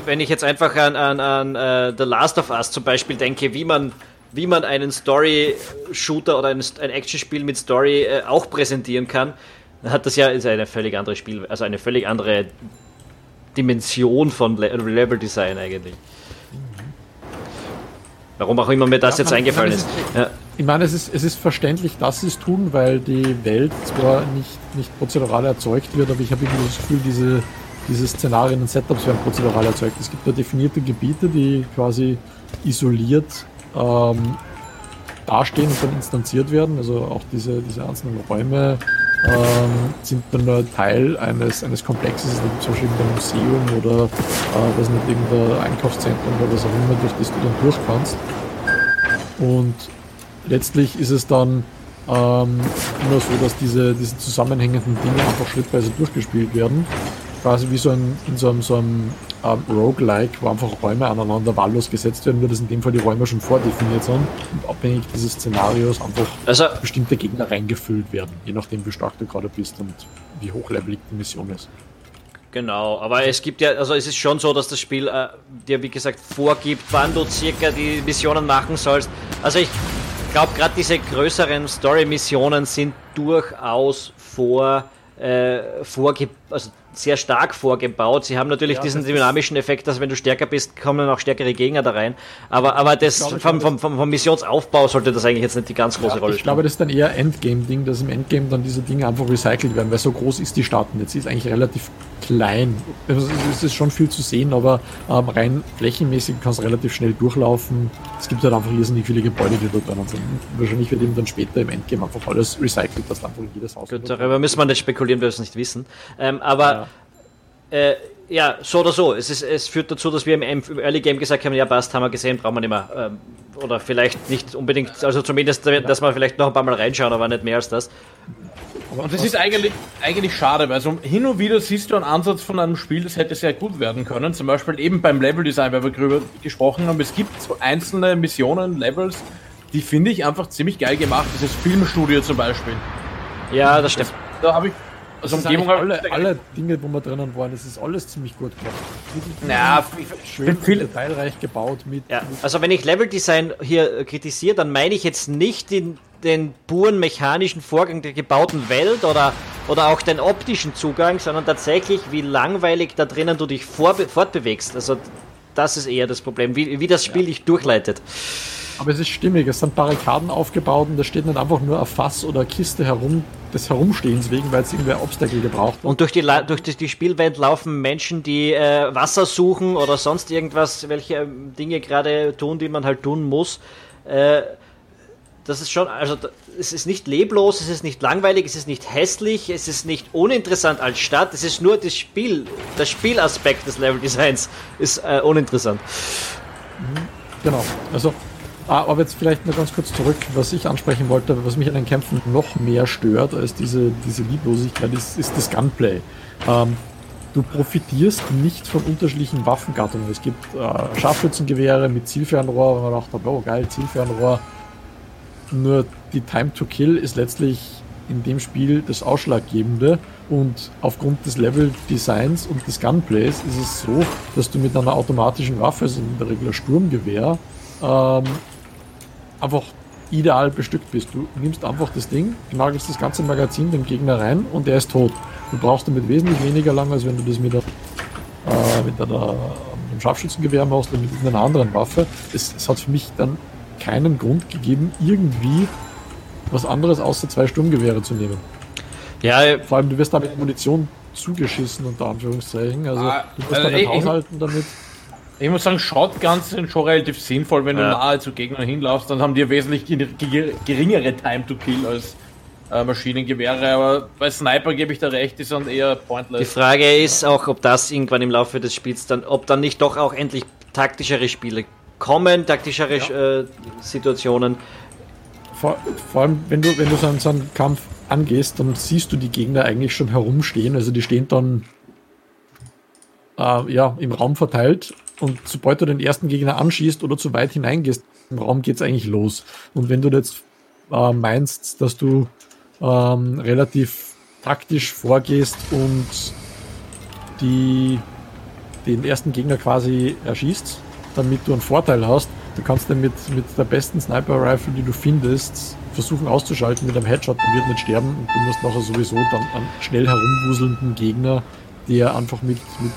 Wenn 0.05 0.19
ich 0.19 0.29
jetzt 0.29 0.43
einfach 0.43 0.75
an, 0.75 0.95
an, 0.95 1.19
an 1.19 1.55
äh, 1.55 1.93
The 1.97 2.03
Last 2.03 2.37
of 2.37 2.49
Us 2.49 2.71
zum 2.71 2.83
Beispiel 2.83 3.15
denke, 3.15 3.53
wie 3.53 3.65
man 3.65 3.91
wie 4.33 4.47
man 4.47 4.63
einen 4.63 4.91
Story-Shooter 4.91 6.39
oder 6.39 6.47
ein, 6.49 6.63
ein 6.81 6.89
Action-Spiel 6.89 7.43
mit 7.43 7.55
Story 7.55 8.03
äh, 8.03 8.23
auch 8.27 8.49
präsentieren 8.49 9.07
kann, 9.07 9.33
dann 9.83 9.91
hat 9.91 10.05
das 10.05 10.15
ja 10.15 10.27
ist 10.27 10.45
eine 10.45 10.65
völlig 10.65 10.97
andere 10.97 11.15
Spiel, 11.15 11.45
also 11.45 11.63
eine 11.63 11.77
völlig 11.77 12.07
andere 12.07 12.45
Dimension 13.55 14.31
von 14.31 14.57
Le 14.57 14.69
Level 14.75 15.19
Design 15.19 15.57
eigentlich. 15.57 15.93
Warum 18.39 18.59
auch 18.59 18.69
immer 18.69 18.87
mir 18.87 18.99
das 18.99 19.19
ja, 19.19 19.23
jetzt 19.23 19.33
eingefallen 19.33 19.71
ist. 19.71 19.87
Ja. 20.15 20.31
Ich 20.57 20.65
meine, 20.65 20.83
es 20.83 20.93
ist, 20.93 21.13
es 21.13 21.23
ist 21.23 21.39
verständlich, 21.39 21.97
dass 21.99 22.21
sie 22.21 22.27
es 22.27 22.39
tun, 22.39 22.73
weil 22.73 22.99
die 22.99 23.35
Welt 23.45 23.71
zwar 23.85 24.25
nicht, 24.35 24.75
nicht 24.75 24.97
prozedural 24.97 25.45
erzeugt 25.45 25.95
wird, 25.95 26.09
aber 26.09 26.19
ich 26.19 26.31
habe 26.31 26.43
irgendwie 26.43 26.65
das 26.65 26.77
Gefühl, 26.77 26.99
diese, 27.05 27.43
diese 27.87 28.07
Szenarien 28.07 28.61
und 28.61 28.69
Setups 28.69 29.05
werden 29.05 29.19
prozedural 29.23 29.65
erzeugt. 29.65 29.97
Es 29.99 30.09
gibt 30.09 30.25
da 30.27 30.31
definierte 30.31 30.81
Gebiete, 30.81 31.27
die 31.27 31.65
quasi 31.75 32.17
isoliert 32.63 33.45
ähm, 33.75 34.35
dastehen 35.25 35.67
und 35.67 35.83
dann 35.83 35.93
instanziert 35.95 36.51
werden. 36.51 36.77
Also 36.77 36.99
auch 36.99 37.21
diese, 37.31 37.61
diese 37.61 37.87
einzelnen 37.87 38.19
Räume 38.29 38.77
ähm, 39.25 39.93
sind 40.01 40.23
dann 40.31 40.45
nur 40.45 40.65
Teil 40.75 41.17
eines, 41.17 41.63
eines 41.63 41.83
Komplexes, 41.83 42.29
also 42.29 42.41
zum 42.59 42.73
Beispiel 42.73 42.89
irgendein 42.89 43.15
Museum 43.15 43.83
oder 43.83 44.03
äh, 44.05 44.09
was 44.77 44.89
nicht, 44.89 45.07
irgendein 45.07 45.63
Einkaufszentrum 45.63 46.33
oder 46.41 46.53
was 46.53 46.65
auch 46.65 46.69
immer, 46.69 46.99
durch 47.01 47.13
das 47.19 47.27
du 47.29 47.35
dann 47.41 47.55
durch 47.61 47.77
kannst. 47.87 48.17
Und 49.39 49.75
letztlich 50.47 50.99
ist 50.99 51.09
es 51.09 51.25
dann 51.25 51.63
ähm, 52.07 52.59
immer 53.05 53.19
so, 53.19 53.31
dass 53.41 53.55
diese, 53.57 53.93
diese 53.93 54.17
zusammenhängenden 54.17 54.97
Dinge 55.01 55.21
einfach 55.25 55.47
schrittweise 55.47 55.89
durchgespielt 55.97 56.53
werden 56.53 56.85
quasi 57.43 57.69
wie 57.69 57.77
so 57.77 57.89
ein, 57.89 58.17
in 58.25 58.37
so 58.37 58.49
einem, 58.49 58.61
so 58.61 58.77
einem 58.77 59.13
ähm, 59.43 59.63
Roguelike, 59.69 60.37
wo 60.39 60.49
einfach 60.49 60.69
Räume 60.81 61.05
aneinander 61.05 61.55
wahllos 61.55 61.91
gesetzt 61.91 62.25
werden, 62.25 62.39
nur 62.39 62.49
dass 62.49 62.61
in 62.61 62.69
dem 62.69 62.81
Fall 62.81 62.93
die 62.93 62.99
Räume 62.99 63.27
schon 63.27 63.41
vordefiniert 63.41 64.05
sind 64.05 64.15
und 64.15 64.69
abhängig 64.69 65.03
dieses 65.13 65.33
Szenarios 65.33 65.99
einfach 66.01 66.25
also, 66.45 66.65
bestimmte 66.79 67.17
Gegner 67.17 67.51
reingefüllt 67.51 68.11
werden, 68.13 68.31
je 68.45 68.53
nachdem 68.53 68.85
wie 68.85 68.91
stark 68.93 69.19
du 69.19 69.25
gerade 69.25 69.49
bist 69.49 69.77
und 69.81 69.93
wie 70.39 70.53
hochlevelig 70.53 70.99
die 71.11 71.15
Mission 71.15 71.49
ist. 71.49 71.67
Genau, 72.51 72.99
aber 72.99 73.25
es 73.25 73.41
gibt 73.41 73.59
ja, 73.59 73.71
also 73.71 73.93
es 73.93 74.07
ist 74.07 74.15
schon 74.15 74.39
so, 74.39 74.53
dass 74.53 74.69
das 74.69 74.79
Spiel 74.79 75.09
äh, 75.09 75.27
dir 75.67 75.83
wie 75.83 75.89
gesagt 75.89 76.19
vorgibt, 76.19 76.83
wann 76.91 77.13
du 77.13 77.25
circa 77.25 77.71
die 77.71 78.01
Missionen 78.05 78.45
machen 78.45 78.77
sollst. 78.77 79.09
Also 79.41 79.59
ich 79.59 79.67
glaube, 80.31 80.53
gerade 80.55 80.73
diese 80.77 80.97
größeren 80.97 81.67
Story-Missionen 81.67 82.65
sind 82.65 82.93
durchaus 83.15 84.13
vor, 84.15 84.85
äh, 85.19 85.83
vorge 85.83 86.29
also 86.49 86.71
sehr 86.97 87.17
stark 87.17 87.55
vorgebaut. 87.55 88.25
Sie 88.25 88.37
haben 88.37 88.49
natürlich 88.49 88.77
ja, 88.77 88.83
diesen 88.83 89.05
dynamischen 89.05 89.57
Effekt, 89.57 89.87
dass 89.87 89.99
wenn 89.99 90.09
du 90.09 90.15
stärker 90.15 90.45
bist, 90.45 90.79
kommen 90.79 91.09
auch 91.09 91.19
stärkere 91.19 91.53
Gegner 91.53 91.83
da 91.83 91.91
rein. 91.91 92.15
Aber, 92.49 92.75
aber 92.75 92.95
das 92.95 93.19
glaube, 93.19 93.39
vom, 93.39 93.61
vom, 93.61 93.79
vom, 93.79 93.97
vom, 93.97 94.09
Missionsaufbau 94.09 94.87
sollte 94.87 95.11
das 95.11 95.25
eigentlich 95.25 95.43
jetzt 95.43 95.55
nicht 95.55 95.69
die 95.69 95.73
ganz 95.73 95.99
große 95.99 96.15
ja, 96.15 96.19
Rolle 96.19 96.33
spielen. 96.33 96.37
Ich 96.37 96.43
glaube, 96.43 96.63
das 96.63 96.73
ist 96.73 96.81
dann 96.81 96.89
eher 96.89 97.15
Endgame-Ding, 97.15 97.85
dass 97.85 98.01
im 98.01 98.09
Endgame 98.09 98.47
dann 98.49 98.63
diese 98.63 98.81
Dinge 98.81 99.07
einfach 99.07 99.29
recycelt 99.29 99.75
werden, 99.75 99.91
weil 99.91 99.97
so 99.97 100.11
groß 100.11 100.39
ist 100.39 100.55
die 100.55 100.63
Stadt 100.63 100.87
jetzt. 100.99 101.11
Sie 101.13 101.19
ist 101.19 101.27
eigentlich 101.27 101.51
relativ 101.51 101.89
klein. 102.25 102.75
Also, 103.07 103.29
es 103.51 103.63
ist 103.63 103.73
schon 103.73 103.91
viel 103.91 104.09
zu 104.09 104.21
sehen, 104.21 104.53
aber 104.53 104.79
ähm, 105.09 105.29
rein 105.29 105.63
flächenmäßig 105.77 106.35
kannst 106.41 106.59
du 106.59 106.63
relativ 106.63 106.93
schnell 106.93 107.13
durchlaufen. 107.13 107.91
Es 108.19 108.27
gibt 108.27 108.43
halt 108.43 108.53
einfach 108.53 108.71
irrsinnig 108.71 109.05
viele 109.05 109.21
Gebäude, 109.21 109.57
die 109.61 109.67
da 109.67 109.93
drin 109.93 110.07
sind. 110.07 110.21
Wahrscheinlich 110.57 110.89
wird 110.91 111.01
eben 111.01 111.15
dann 111.15 111.27
später 111.27 111.61
im 111.61 111.69
Endgame 111.69 112.03
einfach 112.05 112.27
alles 112.27 112.59
recycelt, 112.61 113.09
dass 113.09 113.23
einfach 113.23 113.43
jedes 113.53 113.75
Haus. 113.75 113.89
Gut, 113.89 114.09
darüber 114.09 114.39
müssen 114.39 114.57
wir 114.57 114.65
nicht 114.65 114.79
spekulieren, 114.79 115.19
weil 115.21 115.27
wir 115.27 115.29
es 115.29 115.39
nicht 115.39 115.55
wissen. 115.55 115.85
Ähm, 116.19 116.41
aber 116.41 116.87
ja. 117.71 117.77
Äh, 117.77 117.95
ja, 118.29 118.57
so 118.61 118.79
oder 118.79 118.91
so. 118.91 119.13
Es, 119.13 119.29
ist, 119.29 119.43
es 119.43 119.67
führt 119.67 119.91
dazu, 119.91 120.09
dass 120.09 120.25
wir 120.25 120.35
im, 120.35 120.41
im 120.41 120.79
Early 120.79 121.01
Game 121.01 121.19
gesagt 121.19 121.43
haben, 121.45 121.53
ja 121.53 121.65
passt, 121.65 121.93
haben 121.93 122.03
wir 122.03 122.09
gesehen, 122.09 122.37
brauchen 122.37 122.55
wir 122.55 122.61
nicht 122.61 122.69
mehr. 122.69 122.89
Ähm, 122.95 123.17
oder 123.61 123.79
vielleicht 123.79 124.29
nicht 124.29 124.55
unbedingt, 124.55 125.03
also 125.03 125.21
zumindest, 125.21 125.65
dass 125.65 126.01
wir 126.01 126.13
vielleicht 126.13 126.37
noch 126.37 126.47
ein 126.47 126.53
paar 126.53 126.63
Mal 126.63 126.73
reinschauen, 126.75 127.13
aber 127.13 127.27
nicht 127.27 127.43
mehr 127.43 127.57
als 127.57 127.69
das. 127.69 127.89
Und 128.97 129.13
das 129.13 129.23
ist 129.23 129.35
eigentlich, 129.35 129.71
eigentlich 130.01 130.35
schade, 130.35 130.69
weil 130.69 130.81
so 130.81 130.97
hin 131.01 131.25
und 131.25 131.39
wieder 131.39 131.59
siehst 131.59 131.91
du 131.91 131.95
einen 131.95 132.03
Ansatz 132.03 132.41
von 132.41 132.59
einem 132.59 132.75
Spiel, 132.75 133.03
das 133.03 133.17
hätte 133.17 133.35
sehr 133.35 133.53
gut 133.53 133.79
werden 133.79 134.05
können. 134.05 134.33
Zum 134.33 134.47
Beispiel 134.47 134.79
eben 134.79 135.01
beim 135.01 135.21
Level-Design, 135.21 135.71
weil 135.71 135.83
wir 135.83 135.91
darüber 135.91 136.21
gesprochen 136.41 136.87
haben. 136.87 136.99
Es 136.99 137.15
gibt 137.15 137.41
so 137.41 137.57
einzelne 137.59 138.15
Missionen, 138.15 138.77
Levels, 138.77 139.17
die 139.73 139.81
finde 139.81 140.11
ich 140.11 140.25
einfach 140.25 140.47
ziemlich 140.47 140.77
geil 140.77 140.97
gemacht. 140.97 141.25
Dieses 141.35 141.53
Filmstudio 141.55 142.21
zum 142.21 142.37
Beispiel. 142.37 142.73
Ja, 143.51 143.81
das 143.81 143.93
stimmt. 143.93 144.09
Das, 144.09 144.41
da 144.41 144.53
habe 144.53 144.67
ich 144.67 144.73
also 145.23 145.37
Umgebung 145.37 145.69
alle, 145.69 146.11
alle 146.11 146.39
Dinge, 146.57 146.81
wo 146.83 146.87
wir 146.89 146.99
drinnen 146.99 147.33
waren, 147.35 147.51
das 147.51 147.65
ist 147.65 147.77
alles 147.77 148.07
ziemlich 148.09 148.37
gut 148.37 148.51
gemacht. 148.59 148.75
Ja, 149.47 149.85
schön 150.25 150.57
viel 150.57 150.79
detailreich 150.79 151.39
gebaut 151.39 151.79
mit, 151.85 152.03
ja, 152.09 152.23
Also 152.41 152.61
wenn 152.61 152.71
ich 152.71 152.83
Leveldesign 152.83 153.53
hier 153.61 154.03
kritisiere, 154.03 154.55
dann 154.55 154.71
meine 154.71 154.93
ich 154.93 155.05
jetzt 155.05 155.29
nicht 155.29 155.71
den, 155.71 155.97
den 156.23 156.53
puren 156.67 156.99
mechanischen 156.99 157.61
Vorgang 157.61 158.01
der 158.01 158.13
gebauten 158.13 158.69
Welt 158.69 159.03
oder, 159.03 159.33
oder 159.67 159.87
auch 159.87 160.01
den 160.01 160.19
optischen 160.19 160.75
Zugang, 160.75 161.19
sondern 161.19 161.45
tatsächlich, 161.45 162.01
wie 162.11 162.21
langweilig 162.21 162.95
da 162.95 163.05
drinnen 163.05 163.37
du 163.37 163.45
dich 163.45 163.65
fortbewegst. 163.65 164.75
Also 164.75 164.97
das 165.55 165.77
ist 165.77 165.87
eher 165.87 166.07
das 166.07 166.21
Problem, 166.21 166.55
wie, 166.55 166.79
wie 166.79 166.87
das 166.87 167.05
Spiel 167.05 167.23
ja. 167.23 167.27
dich 167.27 167.43
durchleitet. 167.43 168.01
Aber 168.79 168.91
es 168.91 168.99
ist 168.99 169.09
stimmig, 169.09 169.47
es 169.47 169.59
sind 169.59 169.75
Barrikaden 169.75 170.29
aufgebaut 170.29 170.87
und 170.89 170.97
da 170.97 171.03
steht 171.03 171.25
nicht 171.25 171.37
einfach 171.37 171.61
nur 171.61 171.79
ein 171.79 171.85
Fass 171.85 172.25
oder 172.25 172.41
eine 172.41 172.49
Kiste 172.49 172.83
herum, 172.83 173.23
des 173.53 173.69
Herumstehens 173.69 174.31
wegen, 174.31 174.51
weil 174.51 174.63
es 174.63 174.73
irgendwer 174.73 175.01
Obstacle 175.01 175.39
gebraucht 175.39 175.75
hat. 175.75 175.85
Und 175.85 176.01
durch 176.01 176.11
die, 176.11 176.27
durch 176.47 176.61
die 176.61 176.89
Spielwelt 176.89 177.37
laufen 177.37 177.81
Menschen, 177.81 178.23
die 178.23 178.53
äh, 178.53 178.93
Wasser 178.93 179.25
suchen 179.25 179.75
oder 179.75 179.97
sonst 179.97 180.31
irgendwas, 180.31 180.89
welche 180.89 181.15
ähm, 181.15 181.53
Dinge 181.57 181.79
gerade 181.79 182.35
tun, 182.35 182.57
die 182.57 182.67
man 182.67 182.83
halt 182.83 183.03
tun 183.03 183.23
muss. 183.23 183.59
Äh, 184.05 184.41
das 185.45 185.61
ist 185.61 185.71
schon, 185.71 185.87
also 185.87 186.17
es 186.57 186.73
ist 186.73 186.85
nicht 186.85 187.07
leblos, 187.07 187.61
es 187.61 187.69
ist 187.69 187.83
nicht 187.83 188.01
langweilig, 188.01 188.45
es 188.45 188.55
ist 188.55 188.67
nicht 188.67 188.93
hässlich, 188.93 189.49
es 189.49 189.67
ist 189.67 189.85
nicht 189.85 190.07
uninteressant 190.13 190.79
als 190.79 190.99
Stadt, 190.99 191.33
es 191.33 191.43
ist 191.43 191.61
nur 191.61 191.77
das 191.77 191.95
Spiel, 191.95 192.45
der 192.77 192.85
Spielaspekt 192.85 193.67
des 193.67 193.77
Leveldesigns 193.77 194.49
ist 194.79 194.99
äh, 194.99 195.21
uninteressant. 195.21 195.79
Genau, 197.43 197.63
also 197.91 198.13
Ah, 198.67 198.85
aber 198.87 199.01
jetzt 199.01 199.15
vielleicht 199.15 199.45
nur 199.45 199.53
ganz 199.53 199.73
kurz 199.73 199.91
zurück, 199.91 200.15
was 200.35 200.53
ich 200.53 200.67
ansprechen 200.67 201.09
wollte, 201.09 201.45
was 201.45 201.57
mich 201.57 201.67
an 201.67 201.73
den 201.73 201.85
Kämpfen 201.85 202.21
noch 202.31 202.55
mehr 202.55 202.87
stört 202.87 203.33
als 203.33 203.53
diese, 203.53 203.91
diese 204.05 204.23
Lieblosigkeit, 204.23 204.93
ist, 204.93 205.19
ist 205.19 205.33
das 205.35 205.49
Gunplay. 205.49 205.99
Ähm, 206.47 206.77
du 207.33 207.43
profitierst 207.43 208.31
nicht 208.31 208.65
von 208.65 208.81
unterschiedlichen 208.83 209.45
Waffengattungen. 209.45 210.09
Es 210.09 210.21
gibt 210.21 210.55
äh, 210.55 210.99
Scharfschützengewehre 210.99 211.89
mit 211.89 212.07
Zielfernrohr, 212.07 212.77
und 212.77 212.83
man 212.83 212.93
dachte, 212.93 213.19
oh 213.25 213.41
geil, 213.41 213.67
Zielfernrohr. 213.67 214.39
Nur 215.51 215.85
die 216.13 216.21
Time 216.21 216.53
to 216.53 216.65
Kill 216.65 216.97
ist 216.97 217.15
letztlich 217.15 217.59
in 218.09 218.23
dem 218.23 218.39
Spiel 218.39 218.83
das 218.85 219.01
Ausschlaggebende 219.01 219.99
und 220.29 220.71
aufgrund 220.81 221.25
des 221.25 221.37
Level-Designs 221.37 222.47
und 222.47 222.65
des 222.67 222.79
Gunplays 222.79 223.41
ist 223.47 223.59
es 223.59 223.81
so, 223.81 224.03
dass 224.35 224.49
du 224.49 224.59
mit 224.59 224.75
einer 224.75 224.93
automatischen 224.93 225.59
Waffe, 225.59 225.85
also 225.85 225.99
in 225.99 226.17
der 226.17 226.29
Regel 226.29 226.53
Sturmgewehr, 226.53 227.37
ähm, 227.81 228.23
einfach 229.39 229.63
ideal 230.11 230.51
bestückt 230.51 230.91
bist. 230.91 231.09
Du 231.13 231.27
nimmst 231.41 231.65
einfach 231.65 231.89
das 231.93 232.07
Ding, 232.07 232.35
nagelst 232.51 232.89
das 232.89 232.99
ganze 232.99 233.23
Magazin 233.23 233.71
dem 233.71 233.85
Gegner 233.85 234.19
rein 234.19 234.45
und 234.53 234.67
er 234.67 234.77
ist 234.77 234.91
tot. 234.91 235.11
Du 235.51 235.57
brauchst 235.57 235.87
damit 235.87 236.07
wesentlich 236.07 236.41
weniger 236.43 236.73
lang, 236.73 236.91
als 236.91 237.05
wenn 237.05 237.17
du 237.17 237.23
das 237.23 237.39
mit, 237.39 237.53
der, 237.53 237.61
äh, 237.61 238.83
mit 238.85 238.99
einer, 239.01 239.29
einem 239.29 239.99
Scharfschützengewehr 239.99 240.65
machst 240.65 240.91
oder 240.91 241.01
mit 241.01 241.09
einer 241.25 241.41
anderen 241.41 241.73
Waffe. 241.73 242.05
Es, 242.33 242.53
es, 242.55 242.69
hat 242.69 242.79
für 242.79 242.91
mich 242.91 243.09
dann 243.17 243.37
keinen 243.83 244.17
Grund 244.17 244.49
gegeben, 244.49 244.91
irgendwie 244.99 245.67
was 246.51 246.65
anderes 246.65 246.99
außer 246.99 247.27
zwei 247.29 247.47
Sturmgewehre 247.47 248.01
zu 248.01 248.13
nehmen. 248.13 248.37
Ja, 249.21 249.41
vor 249.63 249.77
allem 249.77 249.89
du 249.89 249.97
wirst 249.97 250.13
damit 250.13 250.37
Munition 250.37 250.87
zugeschissen, 251.13 251.85
unter 251.85 252.07
Anführungszeichen. 252.07 252.87
Also 252.87 253.01
ah, 253.03 253.23
du 253.35 253.43
musst 253.43 253.53
also 253.55 253.69
damit 253.69 253.87
haushalten 253.87 254.39
damit. 254.39 254.65
Ich 255.39 255.49
muss 255.49 255.63
sagen, 255.63 255.79
Shotguns 255.79 256.51
sind 256.51 256.69
schon 256.69 256.85
relativ 256.85 257.19
sinnvoll, 257.19 257.65
wenn 257.65 257.77
ja. 257.77 257.91
du 257.91 257.97
nahe 257.97 258.19
zu 258.19 258.31
Gegnern 258.31 258.67
hinlaufst, 258.67 259.09
dann 259.09 259.21
haben 259.21 259.33
die 259.33 259.47
wesentlich 259.49 259.85
geringere 259.85 261.15
Time 261.15 261.45
to 261.45 261.55
Kill 261.55 261.85
als 261.87 262.15
äh, 262.71 262.83
Maschinengewehre, 262.83 263.73
aber 263.73 264.09
bei 264.19 264.29
Sniper 264.29 264.73
gebe 264.73 264.93
ich 264.93 264.99
da 264.99 265.07
recht, 265.07 265.39
die 265.39 265.43
sind 265.43 265.67
eher 265.67 265.95
pointless. 265.95 266.39
Die 266.39 266.45
Frage 266.45 266.97
ist 266.97 267.25
auch, 267.25 267.47
ob 267.47 267.61
das 267.61 267.91
irgendwann 267.91 268.21
im 268.21 268.31
Laufe 268.31 268.59
des 268.59 268.73
Spiels 268.73 269.05
dann, 269.07 269.23
ob 269.23 269.45
dann 269.47 269.59
nicht 269.59 269.81
doch 269.81 269.97
auch 269.97 270.13
endlich 270.13 270.43
taktischere 270.71 271.27
Spiele 271.27 271.65
kommen, 272.03 272.45
taktischere 272.45 272.97
ja. 272.97 273.39
äh, 273.39 273.45
Situationen. 273.79 274.57
Vor, 275.55 275.77
vor, 276.11 276.23
allem, 276.23 276.39
wenn 276.49 276.61
du, 276.61 276.77
wenn 276.77 276.89
du 276.89 276.97
so 276.97 277.07
einen, 277.07 277.19
so 277.19 277.29
einen 277.29 277.49
Kampf 277.53 277.81
angehst, 278.09 278.59
dann 278.59 278.75
siehst 278.75 279.13
du 279.13 279.15
die 279.15 279.29
Gegner 279.29 279.63
eigentlich 279.63 279.95
schon 279.95 280.09
herumstehen, 280.09 280.75
also 280.75 280.91
die 280.91 281.01
stehen 281.01 281.29
dann 281.29 281.63
äh, 283.37 283.71
ja, 283.71 283.95
im 283.99 284.11
Raum 284.11 284.35
verteilt 284.35 284.93
und 285.21 285.39
sobald 285.45 285.79
du 285.79 285.85
den 285.85 286.01
ersten 286.01 286.27
Gegner 286.27 286.57
anschießt 286.59 287.05
oder 287.05 287.15
zu 287.15 287.31
weit 287.31 287.53
hineingehst 287.53 288.03
im 288.29 288.39
Raum, 288.39 288.61
geht 288.61 288.75
es 288.75 288.81
eigentlich 288.81 289.05
los. 289.05 289.45
Und 289.73 289.87
wenn 289.87 290.01
du 290.01 290.09
jetzt 290.09 290.43
äh, 290.91 291.13
meinst, 291.13 291.79
dass 291.79 291.95
du 291.95 292.27
ähm, 292.81 293.39
relativ 293.39 294.15
taktisch 294.43 294.91
vorgehst 294.91 295.55
und 295.71 296.05
die, 297.39 297.97
den 298.85 299.05
ersten 299.05 299.31
Gegner 299.31 299.55
quasi 299.55 300.17
erschießt, 300.25 300.81
damit 301.15 301.41
du 301.45 301.53
einen 301.53 301.61
Vorteil 301.61 302.07
hast, 302.07 302.29
Du 302.55 302.61
kannst 302.61 302.89
den 302.89 303.01
mit, 303.01 303.13
mit 303.29 303.45
der 303.57 303.63
besten 303.63 303.99
Sniper-Rifle, 303.99 304.73
die 304.73 304.83
du 304.83 304.93
findest, 304.93 305.75
versuchen 305.93 306.27
auszuschalten 306.27 306.85
mit 306.85 306.95
einem 306.95 307.05
Headshot, 307.05 307.37
der 307.37 307.55
wird 307.55 307.67
nicht 307.67 307.79
sterben 307.79 308.09
und 308.09 308.27
du 308.27 308.39
musst 308.45 308.63
nachher 308.63 308.81
sowieso 308.81 309.15
dann 309.31 309.41
einen 309.55 309.67
schnell 309.81 310.07
herumwuselnden 310.07 310.93
Gegner, 310.95 311.41
der 311.87 312.15
einfach 312.15 312.41
mit, 312.43 312.59
mit 312.79 312.91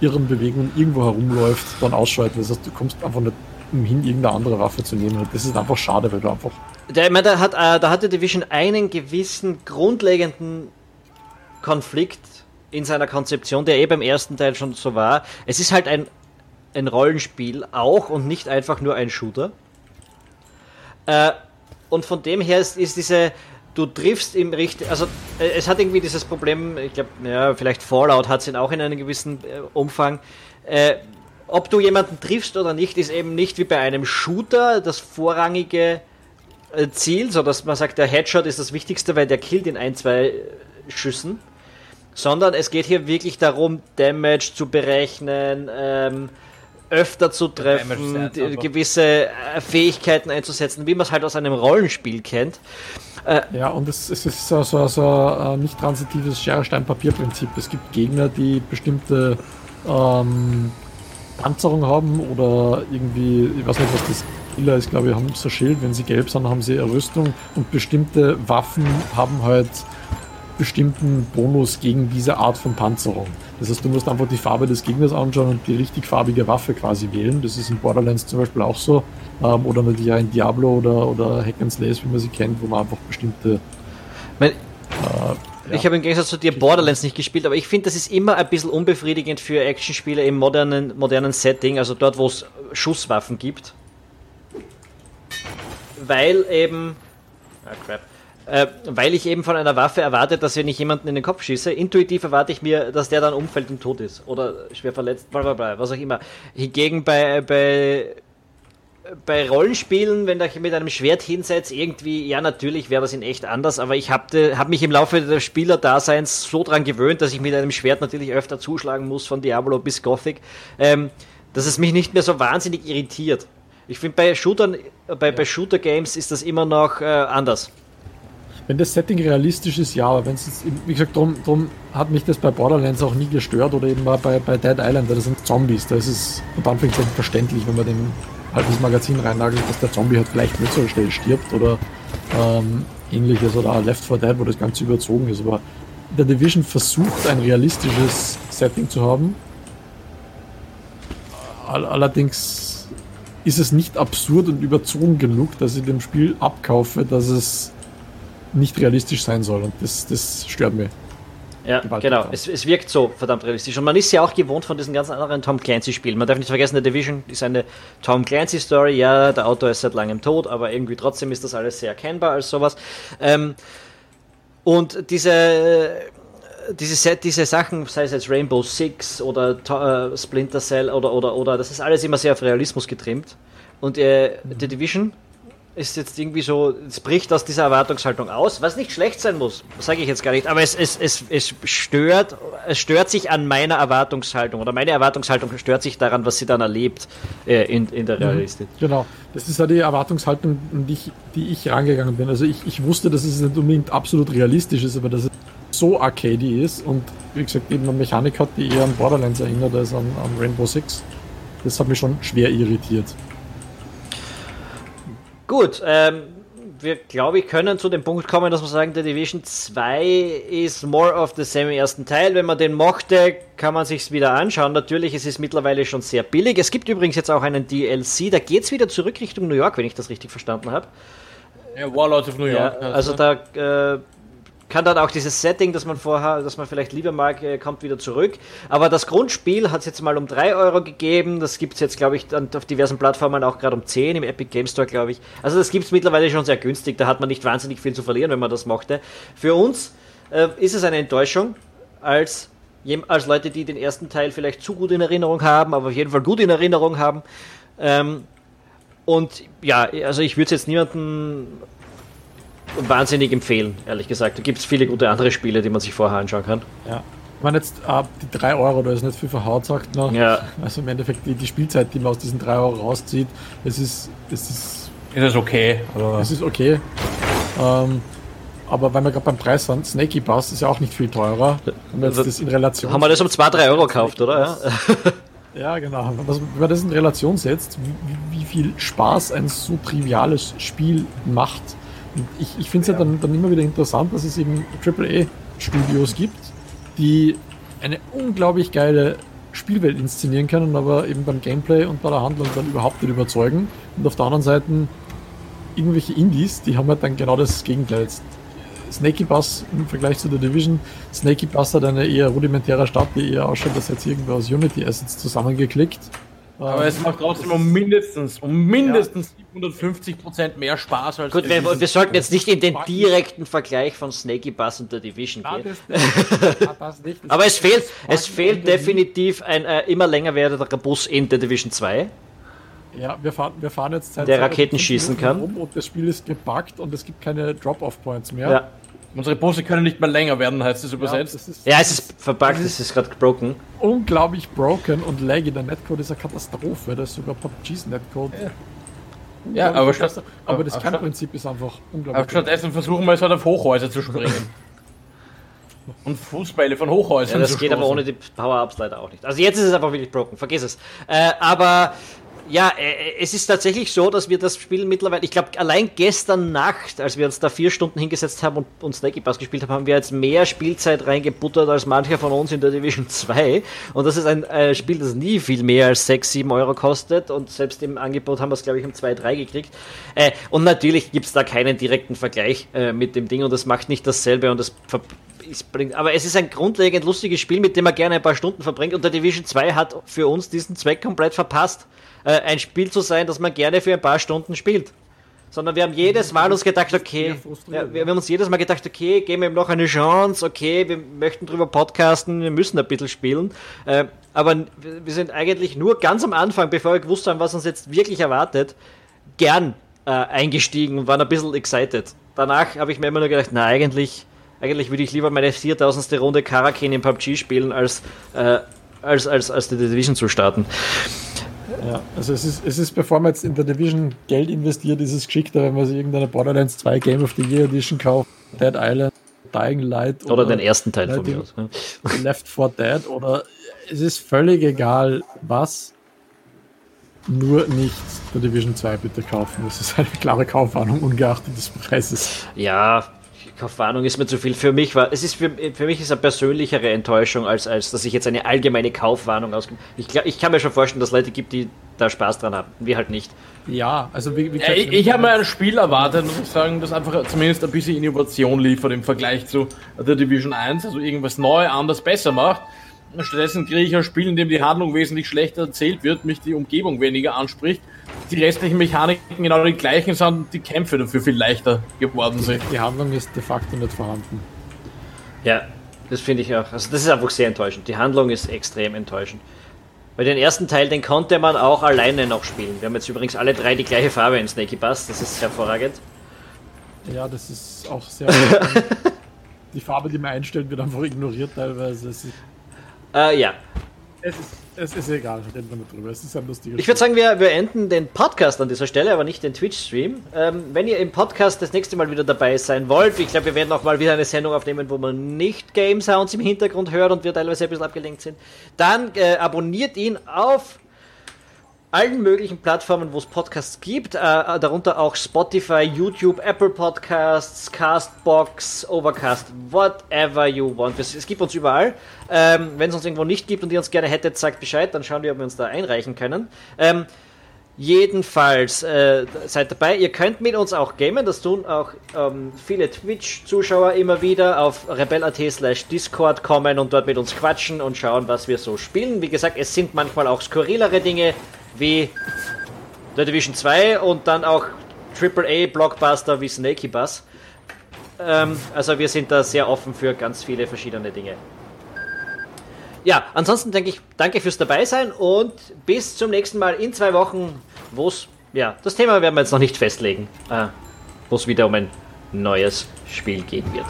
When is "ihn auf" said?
509.96-510.78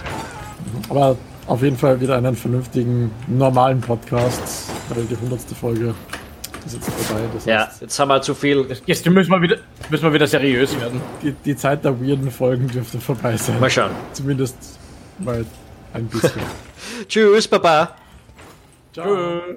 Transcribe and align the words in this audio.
Aber 0.90 1.16
auf 1.46 1.62
jeden 1.62 1.78
Fall 1.78 2.00
wieder 2.00 2.16
einen 2.16 2.36
vernünftigen, 2.36 3.10
normalen 3.26 3.80
Podcast, 3.80 4.70
weil 4.90 5.04
die 5.04 5.16
hundertste 5.16 5.54
Folge 5.54 5.94
ist 6.66 6.74
jetzt 6.74 6.90
vorbei. 6.90 7.22
Das 7.32 7.44
ja, 7.44 7.70
jetzt 7.80 7.98
haben 7.98 8.08
wir 8.08 8.22
zu 8.22 8.34
viel. 8.34 8.66
Jetzt 8.86 9.06
müssen 9.06 9.30
wir 9.30 9.42
wieder, 9.42 9.56
müssen 9.90 10.04
wir 10.04 10.12
wieder 10.12 10.26
seriös 10.26 10.78
werden. 10.78 11.00
Die, 11.22 11.32
die 11.32 11.56
Zeit 11.56 11.84
der 11.84 12.00
weirden 12.00 12.30
Folgen 12.30 12.68
dürfte 12.68 13.00
vorbei 13.00 13.36
sein. 13.36 13.58
Mal 13.60 13.70
schauen. 13.70 13.92
Zumindest 14.12 14.56
mal 15.18 15.44
ein 15.92 16.06
bisschen. 16.06 16.42
Tschüss, 17.08 17.48
Baba. 17.48 17.96
Ciao. 18.92 19.40
Tschüss. 19.40 19.56